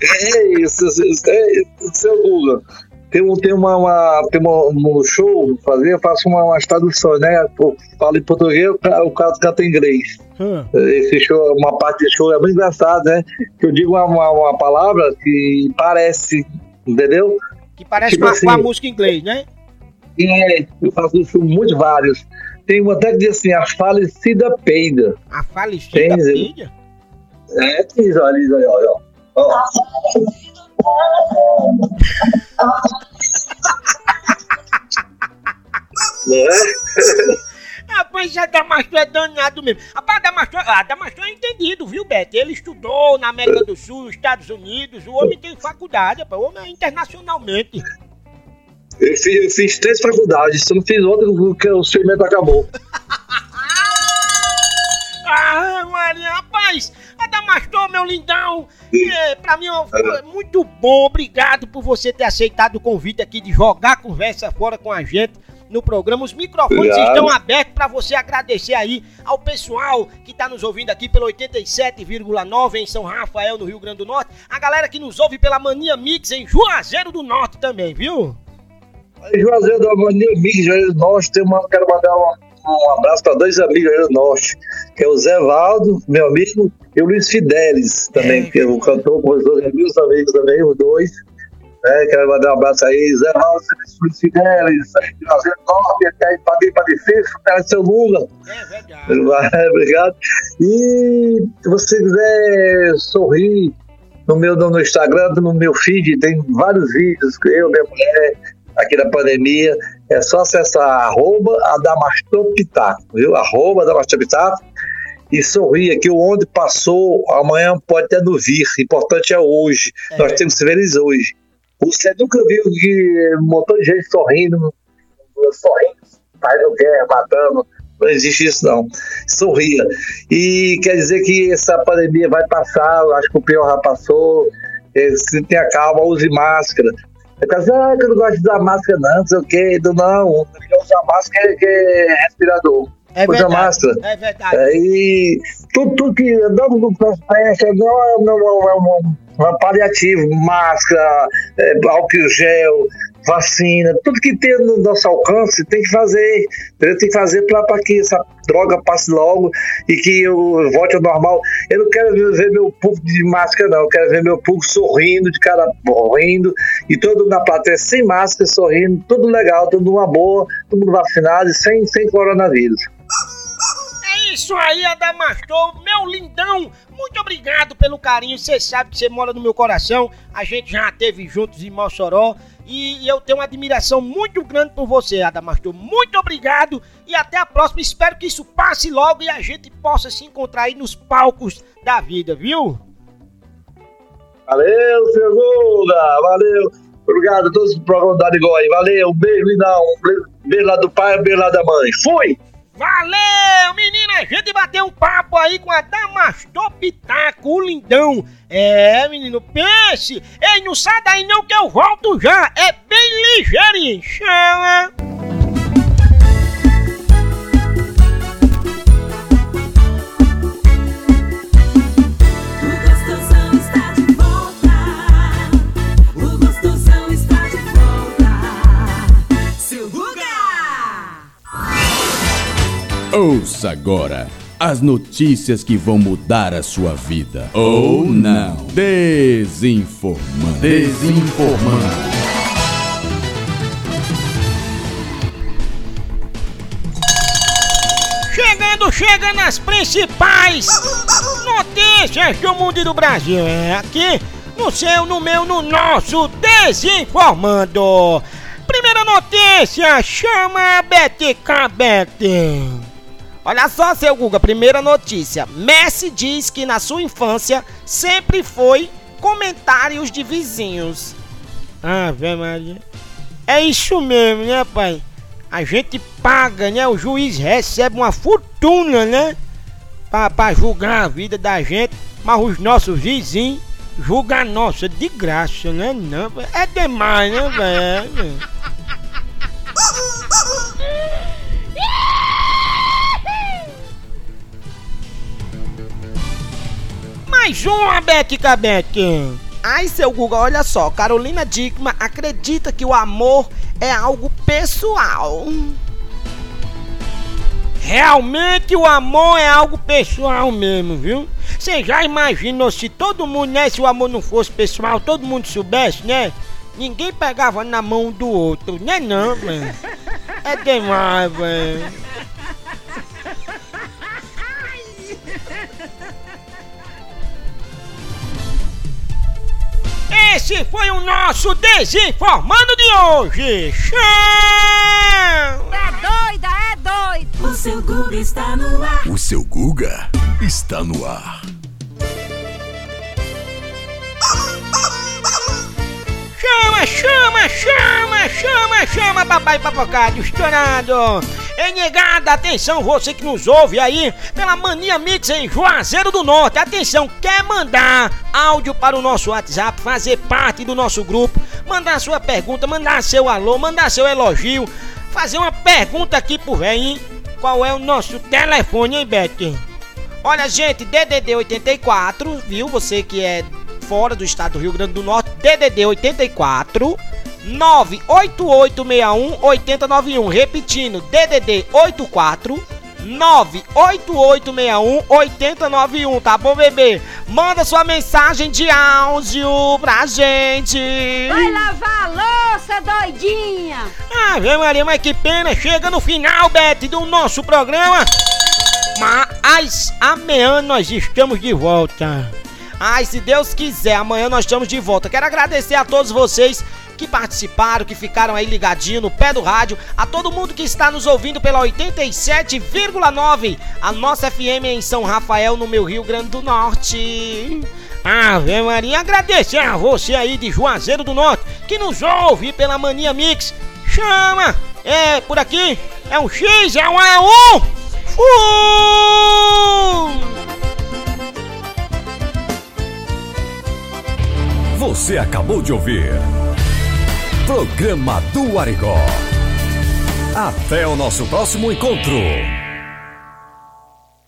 É 0.00 0.60
isso, 0.60 0.86
isso, 0.86 1.30
é 1.30 1.52
isso, 1.52 1.94
seu 1.94 2.22
Google. 2.22 2.62
Tem, 3.10 3.22
um, 3.22 3.34
tem 3.36 3.54
uma, 3.54 3.76
uma, 3.76 4.28
tem 4.30 4.40
uma, 4.40 4.68
um 4.68 5.02
show 5.02 5.58
fazer, 5.64 5.94
eu 5.94 5.98
faço 5.98 6.28
uma, 6.28 6.44
umas 6.44 6.66
traduções, 6.66 7.20
né? 7.20 7.42
Eu 7.58 7.76
falo 7.98 8.18
em 8.18 8.22
português, 8.22 8.68
o 8.68 8.78
cara, 8.78 9.04
o 9.04 9.10
cara 9.10 9.32
canta 9.40 9.64
em 9.64 9.68
inglês. 9.68 10.18
Hum. 10.38 10.64
Esse 10.74 11.20
show, 11.20 11.54
uma 11.56 11.78
parte 11.78 12.04
desse 12.04 12.16
show 12.16 12.32
é 12.34 12.38
muito 12.38 12.52
engraçado, 12.52 13.04
né? 13.04 13.24
Que 13.58 13.66
eu 13.66 13.72
digo 13.72 13.92
uma, 13.92 14.04
uma, 14.04 14.30
uma 14.30 14.58
palavra 14.58 15.14
que 15.22 15.72
parece, 15.76 16.46
entendeu? 16.86 17.36
Que 17.74 17.84
parece 17.84 18.16
Tipo 18.16 18.26
com, 18.26 18.32
a, 18.32 18.40
com 18.40 18.50
a 18.50 18.54
assim. 18.54 18.62
música 18.62 18.86
em 18.86 18.90
inglês, 18.90 19.22
né? 19.22 19.44
É, 20.20 20.66
eu 20.82 20.92
faço 20.92 21.16
isso 21.16 21.40
muito 21.40 21.76
vários. 21.78 22.26
Tem 22.66 22.82
uma 22.82 22.92
até 22.92 23.12
que 23.12 23.18
diz 23.18 23.38
assim, 23.38 23.52
a 23.52 23.64
falecida 23.66 24.54
peida. 24.64 25.14
A 25.30 25.42
falecida 25.42 26.16
filha. 26.16 26.70
É, 27.56 27.82
diz, 27.84 28.16
olha, 28.16 28.38
diz, 28.38 28.52
olha, 28.52 28.70
olha. 28.70 28.88
ó. 29.36 29.62
Não 36.26 36.36
é? 36.36 37.48
Rapaz, 37.88 38.36
a 38.36 38.46
Damastor 38.46 38.98
é 38.98 39.06
danado 39.06 39.62
mesmo. 39.62 39.80
Rapaz, 39.94 40.18
a 40.18 40.22
Damastor, 40.22 40.60
a 40.60 40.82
Damastor 40.82 41.24
é 41.24 41.30
entendido, 41.30 41.86
viu, 41.86 42.04
Beto? 42.04 42.36
Ele 42.36 42.52
estudou 42.52 43.18
na 43.18 43.28
América 43.28 43.64
do 43.64 43.74
Sul, 43.74 44.04
nos 44.04 44.14
Estados 44.14 44.50
Unidos. 44.50 45.06
O 45.06 45.12
homem 45.12 45.38
tem 45.38 45.56
faculdade, 45.56 46.20
rapaz. 46.20 46.40
O 46.40 46.44
homem 46.44 46.64
é 46.64 46.68
internacionalmente. 46.68 47.82
Eu 49.00 49.16
fiz, 49.16 49.44
eu 49.44 49.50
fiz 49.50 49.78
três 49.78 50.00
faculdades, 50.00 50.62
se 50.62 50.72
eu 50.72 50.76
não 50.76 50.82
fiz 50.84 51.02
outra, 51.02 51.26
porque 51.26 51.70
o 51.70 51.80
experimento 51.80 52.24
acabou. 52.24 52.68
Ah, 55.30 55.84
Maria, 55.84 56.30
rapaz, 56.30 56.90
Adamastor, 57.18 57.90
meu 57.90 58.04
lindão, 58.04 58.68
é, 58.94 59.34
pra 59.34 59.56
mim 59.56 59.68
ó, 59.68 59.86
foi 59.86 60.22
muito 60.22 60.62
bom, 60.64 61.04
obrigado 61.06 61.66
por 61.66 61.82
você 61.82 62.12
ter 62.12 62.24
aceitado 62.24 62.76
o 62.76 62.80
convite 62.80 63.20
aqui 63.20 63.40
de 63.40 63.52
jogar 63.52 63.92
a 63.92 63.96
conversa 63.96 64.50
fora 64.52 64.78
com 64.78 64.92
a 64.92 65.02
gente 65.02 65.32
no 65.68 65.82
programa. 65.82 66.24
Os 66.24 66.32
microfones 66.32 66.78
Obrigado. 66.92 67.08
estão 67.14 67.28
abertos 67.28 67.74
pra 67.74 67.86
você 67.88 68.14
agradecer 68.14 68.72
aí 68.74 69.02
ao 69.24 69.38
pessoal 69.38 70.06
que 70.24 70.32
tá 70.32 70.48
nos 70.48 70.62
ouvindo 70.62 70.90
aqui 70.90 71.08
pelo 71.08 71.26
87,9 71.26 72.74
em 72.76 72.86
São 72.86 73.02
Rafael, 73.02 73.58
no 73.58 73.64
Rio 73.64 73.80
Grande 73.80 73.98
do 73.98 74.06
Norte, 74.06 74.30
a 74.48 74.58
galera 74.58 74.88
que 74.88 74.98
nos 74.98 75.18
ouve 75.20 75.38
pela 75.38 75.58
Mania 75.58 75.96
Mix 75.96 76.30
em 76.30 76.46
Juazeiro 76.46 77.10
do 77.12 77.22
Norte 77.22 77.58
também, 77.58 77.92
viu? 77.94 78.34
Juazeiro 79.36 79.80
da 79.80 79.94
Mania 79.96 80.28
Mix, 80.36 80.64
Juazeiro 80.64 80.92
do 80.94 80.98
Norte, 81.00 81.32
tem 81.32 81.42
uma, 81.42 81.68
quero 81.68 81.86
mandar 81.90 82.14
uma- 82.16 82.38
um 82.68 82.98
abraço 82.98 83.22
para 83.22 83.34
dois 83.34 83.58
amigos 83.58 83.82
Juazeiro 83.82 84.08
do 84.08 84.14
Norte, 84.14 84.58
que 84.96 85.04
é 85.04 85.08
o 85.08 85.16
Zé 85.16 85.38
Valdo, 85.38 86.02
meu 86.08 86.26
amigo, 86.26 86.70
e 86.94 87.02
o 87.02 87.06
Luiz 87.06 87.28
Fidelis 87.28 88.08
também, 88.08 88.44
É, 88.44 88.50
que 88.50 88.60
é 88.60 88.66
o 88.66 88.78
cantor, 88.78 89.22
compositor, 89.22 89.62
é 89.62 89.72
meus 89.72 89.96
amigos 89.96 90.32
também, 90.32 90.64
os 90.64 90.76
dois. 90.76 91.10
É, 91.84 92.06
quero 92.06 92.28
mandar 92.28 92.50
um 92.50 92.56
abraço 92.56 92.84
aí, 92.84 93.16
Zé 93.16 93.32
Valdo, 93.32 93.64
Luiz 94.02 94.20
Fidelis, 94.20 94.92
do 95.20 95.26
Norte, 95.66 96.06
até 96.08 96.38
para 96.38 96.72
para 96.74 96.84
difícil, 96.84 97.40
para 97.44 97.62
seu 97.62 97.82
Lula. 97.82 98.26
É 98.48 98.64
verdade. 98.64 99.24
Vai, 99.24 99.68
Obrigado. 99.70 100.16
E 100.60 101.36
se 101.62 101.68
você 101.68 101.98
quiser 101.98 102.94
sorrir 102.96 103.72
no 104.26 104.36
meu 104.36 104.54
no 104.56 104.80
Instagram, 104.80 105.30
no 105.36 105.54
meu 105.54 105.72
feed, 105.72 106.18
tem 106.18 106.38
vários 106.50 106.92
vídeos 106.92 107.38
eu, 107.46 107.70
minha 107.70 107.84
mulher, 107.84 108.34
aqui 108.76 108.96
da 108.96 109.08
pandemia. 109.08 109.74
É 110.10 110.22
só 110.22 110.40
acessar 110.40 110.88
arroba 110.88 111.56
Adamastropitaco, 111.74 113.02
viu? 113.14 113.36
Arroba 113.36 113.82
Adamastropitaco 113.82 114.64
e 115.30 115.42
sorrir 115.42 115.98
que 115.98 116.10
o 116.10 116.16
onde 116.16 116.46
passou, 116.46 117.22
amanhã 117.30 117.74
pode 117.86 118.06
até 118.06 118.22
não 118.22 118.38
vir. 118.38 118.66
Importante 118.78 119.34
é 119.34 119.38
hoje. 119.38 119.92
É. 120.12 120.18
Nós 120.18 120.32
temos 120.32 120.54
que 120.54 120.58
ser 120.58 120.66
felizes 120.66 120.96
hoje. 120.96 121.34
Você 121.80 122.12
nunca 122.18 122.42
viu 122.46 122.64
que 122.64 123.36
um 123.38 123.44
montão 123.44 123.76
de 123.76 123.84
gente 123.84 124.10
sorrindo, 124.10 124.74
sorrindo, 125.52 125.96
fazendo 126.40 126.74
guerra, 126.74 127.06
matando. 127.08 127.66
Não 128.00 128.08
existe 128.08 128.46
isso, 128.46 128.64
não. 128.64 128.86
Sorria. 129.28 129.84
E 130.30 130.78
quer 130.82 130.96
dizer 130.96 131.20
que 131.22 131.52
essa 131.52 131.78
pandemia 131.84 132.28
vai 132.28 132.46
passar, 132.48 133.04
acho 133.14 133.28
que 133.30 133.38
o 133.38 133.42
pior 133.42 133.68
já 133.68 133.76
passou. 133.78 134.48
Eh, 134.94 135.10
Se 135.16 135.42
tenha 135.42 135.68
calma, 135.70 136.02
use 136.02 136.28
máscara. 136.30 136.90
É 137.40 137.46
ah, 137.72 137.96
que 137.96 138.04
eu 138.04 138.08
não 138.08 138.16
gosto 138.16 138.34
de 138.34 138.40
usar 138.40 138.58
máscara, 138.60 138.98
não, 139.00 139.16
não 139.18 139.26
sei 139.26 139.38
o 139.38 139.42
quê. 139.42 139.78
Não, 139.84 139.92
não. 139.94 140.46
Melhor 140.60 140.82
usar 140.82 141.02
máscara 141.06 141.56
que 141.56 141.66
é 141.66 142.14
respirador. 142.24 142.88
É 143.14 143.22
Usa 143.22 143.32
verdade. 143.32 143.52
máscara. 143.54 143.94
É 144.02 144.16
verdade. 144.16 144.56
É, 144.56 144.76
e 144.76 145.40
tudo, 145.72 145.94
tudo 145.96 146.14
que 146.14 146.34
andamos 146.42 146.80
no 146.80 146.94
transporte 146.94 147.64
não 147.76 147.88
é, 148.04 148.12
é, 148.12 148.74
um- 148.74 149.14
é 149.40 149.50
um 149.50 149.58
paliativo, 149.58 150.28
máscara, 150.44 151.28
é, 151.58 151.72
álcool 151.88 152.28
gel, 152.28 152.86
vacina, 153.28 153.94
tudo 154.02 154.20
que 154.20 154.36
tem 154.36 154.56
no 154.58 154.78
nosso 154.78 155.06
alcance 155.06 155.64
tem 155.66 155.82
que 155.82 155.90
fazer, 155.90 156.46
tem 156.78 156.96
que 156.96 157.12
fazer 157.12 157.42
para 157.42 157.78
que 157.84 158.00
essa 158.00 158.18
droga 158.46 158.82
passe 158.82 159.10
logo 159.10 159.50
e 159.88 159.96
que 159.96 160.22
eu 160.22 160.36
volte 160.72 160.96
ao 160.96 161.02
normal. 161.02 161.40
Eu 161.70 161.80
não 161.80 161.90
quero 161.90 162.14
ver 162.32 162.50
meu 162.50 162.72
público 162.80 163.06
de 163.06 163.24
máscara, 163.24 163.68
não, 163.68 163.80
eu 163.80 163.88
quero 163.88 164.10
ver 164.10 164.24
meu 164.24 164.38
público 164.38 164.66
sorrindo, 164.66 165.30
de 165.30 165.38
cara 165.38 165.70
rindo, 166.18 166.52
e 166.88 166.96
todo 166.98 167.26
na 167.26 167.40
plateia 167.40 167.76
sem 167.76 168.04
máscara, 168.04 168.46
sorrindo, 168.46 169.04
tudo 169.06 169.28
legal, 169.28 169.68
tudo 169.68 169.84
numa 169.84 170.06
boa, 170.06 170.46
todo 170.70 170.80
mundo 170.80 170.92
vacinado 170.92 171.50
e 171.50 171.54
sem, 171.54 171.84
sem 171.86 172.08
coronavírus. 172.10 172.80
É 174.14 174.34
isso 174.34 174.54
aí, 174.54 174.84
Adamastor, 174.84 175.82
meu 175.82 176.06
lindão. 176.06 176.70
Muito 176.90 177.20
obrigado 177.20 177.76
pelo 177.76 177.98
carinho. 177.98 178.38
Você 178.38 178.58
sabe 178.58 178.90
que 178.90 178.98
você 178.98 179.08
mora 179.08 179.32
no 179.32 179.40
meu 179.40 179.54
coração. 179.54 180.10
A 180.34 180.44
gente 180.44 180.72
já 180.72 180.88
esteve 180.88 181.28
juntos 181.28 181.62
em 181.62 181.70
Mossoró. 181.70 182.34
E 182.70 183.08
eu 183.08 183.18
tenho 183.18 183.38
uma 183.38 183.44
admiração 183.44 183.98
muito 183.98 184.44
grande 184.44 184.74
por 184.74 184.86
você, 184.86 185.22
Adamastor. 185.22 185.72
Muito 185.72 186.18
obrigado 186.18 186.82
e 187.06 187.14
até 187.14 187.38
a 187.38 187.46
próxima. 187.46 187.80
Espero 187.80 188.18
que 188.18 188.26
isso 188.26 188.44
passe 188.44 188.90
logo 188.90 189.22
e 189.22 189.30
a 189.30 189.40
gente 189.40 189.70
possa 189.70 190.10
se 190.10 190.26
encontrar 190.26 190.64
aí 190.64 190.74
nos 190.74 190.94
palcos 190.94 191.64
da 191.82 191.98
vida, 192.02 192.34
viu? 192.34 192.78
Valeu, 194.46 195.06
seu 195.12 195.34
Guga, 195.34 196.20
valeu. 196.20 196.70
Obrigado 197.08 197.48
a 197.48 197.52
todos 197.52 197.72
os 197.72 197.78
programas 197.78 198.18
da. 198.18 198.30
Valeu, 198.70 199.08
um 199.08 199.14
beijo, 199.14 199.46
lindão. 199.46 199.82
Um 200.44 200.48
beijo 200.48 200.66
lá 200.66 200.76
do 200.76 200.90
pai, 200.90 201.18
um 201.18 201.22
beijo 201.22 201.40
lá 201.40 201.48
da 201.48 201.64
mãe. 201.64 201.90
Fui! 202.02 202.38
Valeu, 202.78 203.74
menina! 203.74 204.20
A 204.20 204.24
gente 204.24 204.52
bateu 204.52 204.86
um 204.86 204.90
papo 204.92 205.36
aí 205.36 205.58
com 205.58 205.72
a 205.72 205.80
Damastor 205.80 206.70
Pitaco, 206.70 207.56
o 207.56 207.60
lindão. 207.60 208.24
É, 208.48 209.08
menino, 209.08 209.40
pense! 209.40 210.22
Ei, 210.40 210.62
não 210.62 210.76
sai 210.76 211.02
daí 211.02 211.26
não 211.26 211.44
que 211.44 211.52
eu 211.52 211.68
volto 211.68 212.20
já! 212.20 212.52
É 212.56 212.70
bem 212.70 213.36
ligeirinho! 213.36 214.00
Chama! 214.00 215.17
Ouça 233.18 233.72
agora 233.72 234.28
as 234.60 234.80
notícias 234.80 235.64
que 235.64 235.76
vão 235.76 235.98
mudar 235.98 236.54
a 236.54 236.62
sua 236.62 236.94
vida. 236.94 237.50
Ou 237.52 238.06
não. 238.06 238.54
Desinformando. 238.72 240.60
Desinformando. 240.60 241.82
Chegando, 248.32 248.92
chega 248.92 249.32
nas 249.32 249.58
principais 249.58 250.68
notícias 251.44 252.36
do 252.38 252.54
mundo 252.54 252.78
e 252.78 252.84
do 252.84 252.94
Brasil. 252.94 253.40
É 253.40 253.74
aqui 253.74 254.20
no 254.56 254.70
seu, 254.70 255.04
no 255.06 255.20
meu, 255.20 255.44
no 255.44 255.60
nosso 255.60 256.28
Desinformando. 256.28 258.22
Primeira 258.64 259.04
notícia, 259.04 260.00
chama 260.04 260.82
Betty 260.82 261.34
Cabete. 261.34 262.87
Olha 263.48 263.66
só, 263.66 263.94
seu 263.94 264.14
Guga, 264.14 264.38
primeira 264.38 264.82
notícia. 264.82 265.46
Messi 265.46 266.10
diz 266.10 266.50
que 266.50 266.66
na 266.66 266.78
sua 266.78 267.00
infância 267.00 267.64
sempre 267.86 268.42
foi 268.42 268.90
comentários 269.22 270.10
de 270.10 270.22
vizinhos. 270.22 271.14
Ave 271.82 272.36
Maria. 272.36 272.76
É 273.46 273.58
isso 273.62 274.02
mesmo, 274.02 274.44
né, 274.44 274.66
pai? 274.66 275.00
A 275.50 275.64
gente 275.64 275.98
paga, 276.22 276.70
né? 276.70 276.86
O 276.86 276.98
juiz 276.98 277.38
recebe 277.38 277.96
uma 277.96 278.12
fortuna, 278.12 279.06
né? 279.06 279.34
Pra, 280.10 280.28
pra 280.28 280.52
julgar 280.52 281.04
a 281.04 281.08
vida 281.08 281.38
da 281.38 281.62
gente, 281.62 281.96
mas 282.22 282.38
os 282.38 282.58
nossos 282.58 283.00
vizinhos 283.00 283.62
julgam 283.98 284.40
a 284.40 284.44
nossa 284.44 284.90
de 284.90 285.08
graça, 285.08 285.72
né? 285.72 285.94
Não, 285.94 286.30
é 286.52 286.66
demais, 286.66 287.32
né, 287.32 287.48
velho? 287.48 288.38
Mais 297.28 297.64
uma, 297.66 298.00
Beck 298.00 298.36
Cabete. 298.38 299.38
Ai, 299.62 299.88
seu 299.88 300.10
Guga, 300.10 300.36
olha 300.36 300.62
só. 300.62 300.90
Carolina 300.90 301.44
Dickman 301.44 301.94
acredita 301.98 302.72
que 302.72 302.84
o 302.84 302.94
amor 302.94 303.48
é 303.80 303.90
algo 303.90 304.30
pessoal. 304.46 305.46
Realmente 307.80 308.76
o 308.76 308.84
amor 308.84 309.38
é 309.38 309.48
algo 309.48 309.78
pessoal 309.78 310.50
mesmo, 310.52 310.96
viu? 310.96 311.28
Você 311.58 311.82
já 311.82 312.04
imaginou 312.04 312.70
se 312.70 312.88
todo 312.88 313.26
mundo, 313.26 313.50
né? 313.50 313.68
Se 313.68 313.80
o 313.80 313.86
amor 313.86 314.08
não 314.08 314.20
fosse 314.20 314.50
pessoal, 314.50 315.00
todo 315.00 315.26
mundo 315.26 315.46
soubesse, 315.46 316.06
né? 316.06 316.32
Ninguém 316.76 317.12
pegava 317.12 317.64
na 317.64 317.82
mão 317.82 318.12
do 318.12 318.28
outro, 318.28 318.78
né 318.80 319.00
não, 319.00 319.34
velho? 319.34 319.74
É 320.44 320.56
demais, 320.56 321.32
velho. 321.32 321.92
Esse 330.50 330.64
foi 330.64 330.90
o 330.90 331.02
nosso 331.02 331.54
Desinformando 331.56 332.74
de 332.74 332.94
hoje. 332.94 333.70
Tchau! 333.70 333.98
É 335.74 335.92
doida, 336.00 336.48
é 336.72 336.76
doida. 336.76 337.46
O 337.46 337.54
seu 337.54 337.82
Guga 337.82 338.16
está 338.16 338.56
no 338.56 338.82
ar. 338.82 339.06
O 339.06 339.18
seu 339.18 339.44
Guga 339.44 340.08
está 340.40 340.82
no 340.82 341.04
ar. 341.04 341.42
Chama, 346.40 346.86
chama, 346.86 347.48
chama, 347.50 348.28
chama, 348.30 348.86
chama, 348.86 349.26
papai 349.26 349.58
papocado 349.58 350.18
estourado. 350.18 351.20
Ei, 351.60 351.72
negada, 351.72 352.32
atenção, 352.32 352.84
você 352.84 353.12
que 353.12 353.24
nos 353.24 353.48
ouve 353.48 353.80
aí 353.80 354.14
pela 354.32 354.54
Mania 354.54 354.96
Mix 354.96 355.28
em 355.28 355.48
Juazeiro 355.48 356.12
do 356.12 356.22
Norte. 356.22 356.56
Atenção, 356.56 357.10
quer 357.20 357.42
mandar 357.42 358.12
áudio 358.32 358.72
para 358.72 358.96
o 358.96 359.02
nosso 359.02 359.30
WhatsApp, 359.30 359.80
fazer 359.80 360.18
parte 360.18 360.64
do 360.64 360.72
nosso 360.72 361.02
grupo, 361.02 361.40
mandar 361.66 362.00
sua 362.00 362.20
pergunta, 362.20 362.64
mandar 362.68 363.02
seu 363.02 363.28
alô, 363.28 363.58
mandar 363.58 363.90
seu 363.90 364.06
elogio, 364.06 364.68
fazer 365.10 365.36
uma 365.36 365.50
pergunta 365.50 366.16
aqui 366.16 366.38
pro 366.38 366.54
velho. 366.54 367.00
Qual 367.40 367.64
é 367.64 367.74
o 367.74 367.78
nosso 367.80 368.20
telefone, 368.20 368.98
hein, 368.98 369.04
Beth? 369.06 369.52
Olha, 370.22 370.48
gente, 370.48 370.84
DDD 370.84 371.34
84, 371.34 372.40
viu? 372.46 372.68
Você 372.68 373.02
que 373.02 373.24
é 373.24 373.44
fora 373.88 374.14
do 374.14 374.22
estado 374.22 374.52
do 374.52 374.58
Rio 374.60 374.72
Grande 374.72 374.92
do 374.92 375.02
Norte, 375.02 375.28
DDD 375.42 375.86
84 375.86 376.96
98861 377.48 379.38
8091. 379.42 380.28
Repetindo, 380.28 381.00
DDD 381.00 381.66
84 381.72 382.78
98861 383.00 385.04
8091, 385.08 386.20
tá 386.20 386.36
bom, 386.36 386.54
bebê? 386.54 387.00
Manda 387.26 387.64
sua 387.64 387.84
mensagem 387.84 388.50
de 388.50 388.68
áudio 388.68 389.78
pra 389.80 390.04
gente. 390.06 390.78
Vai 391.28 391.52
lavar 391.52 392.04
a 392.04 392.08
louça, 392.08 392.80
doidinha. 392.80 393.86
Ave 394.34 394.56
Maria, 394.56 394.84
mas 394.84 395.00
que 395.00 395.14
pena, 395.14 395.54
chega 395.54 395.90
no 395.90 396.00
final, 396.00 396.48
Beth, 396.50 396.88
do 396.88 397.06
nosso 397.06 397.42
programa. 397.42 398.04
Mas 398.98 399.92
amanhã 400.00 400.60
nós 400.60 400.90
estamos 400.90 401.40
de 401.40 401.52
volta. 401.52 402.30
Ai, 402.80 403.04
se 403.04 403.20
Deus 403.20 403.54
quiser, 403.54 403.94
amanhã 403.94 404.28
nós 404.28 404.44
estamos 404.44 404.68
de 404.68 404.78
volta. 404.78 405.08
Quero 405.08 405.26
agradecer 405.26 405.74
a 405.74 405.84
todos 405.84 406.12
vocês 406.12 406.64
que 406.98 407.06
participaram, 407.06 407.86
que 407.86 407.94
ficaram 407.94 408.34
aí 408.34 408.44
ligadinho 408.44 409.00
no 409.00 409.10
pé 409.10 409.32
do 409.32 409.40
rádio, 409.40 409.78
a 409.96 410.04
todo 410.04 410.32
mundo 410.32 410.52
que 410.52 410.64
está 410.64 410.90
nos 410.90 411.06
ouvindo 411.06 411.40
pela 411.40 411.60
87,9, 411.60 413.56
a 413.80 413.92
nossa 413.92 414.28
FM 414.30 414.64
em 414.64 414.82
São 414.82 415.04
Rafael, 415.04 415.56
no 415.56 415.68
meu 415.68 415.84
Rio 415.84 416.02
Grande 416.02 416.28
do 416.28 416.42
Norte. 416.42 417.62
Ave 418.04 418.60
Maria, 418.62 418.98
agradecer 419.00 419.58
a 419.58 419.76
você 419.76 420.14
aí 420.14 420.36
de 420.36 420.50
Juazeiro 420.50 421.04
do 421.04 421.14
Norte, 421.14 421.44
que 421.68 421.78
nos 421.78 422.02
ouve 422.02 422.52
pela 422.52 422.76
Mania 422.76 423.14
Mix. 423.14 423.54
Chama! 423.86 424.54
É 424.84 425.20
por 425.20 425.38
aqui, 425.38 425.78
é 426.10 426.18
um 426.18 426.28
X, 426.28 426.74
é 426.74 426.88
um 426.88 427.00
é 427.00 427.20
um! 427.20 427.78
Você 434.78 435.18
acabou 435.18 435.62
de 435.62 435.72
ouvir. 435.72 436.10
Programa 437.48 438.20
do 438.34 438.58
Arigó. 438.58 438.94
Até 440.34 440.86
o 440.86 440.94
nosso 440.94 441.24
próximo 441.28 441.72
encontro. 441.72 442.67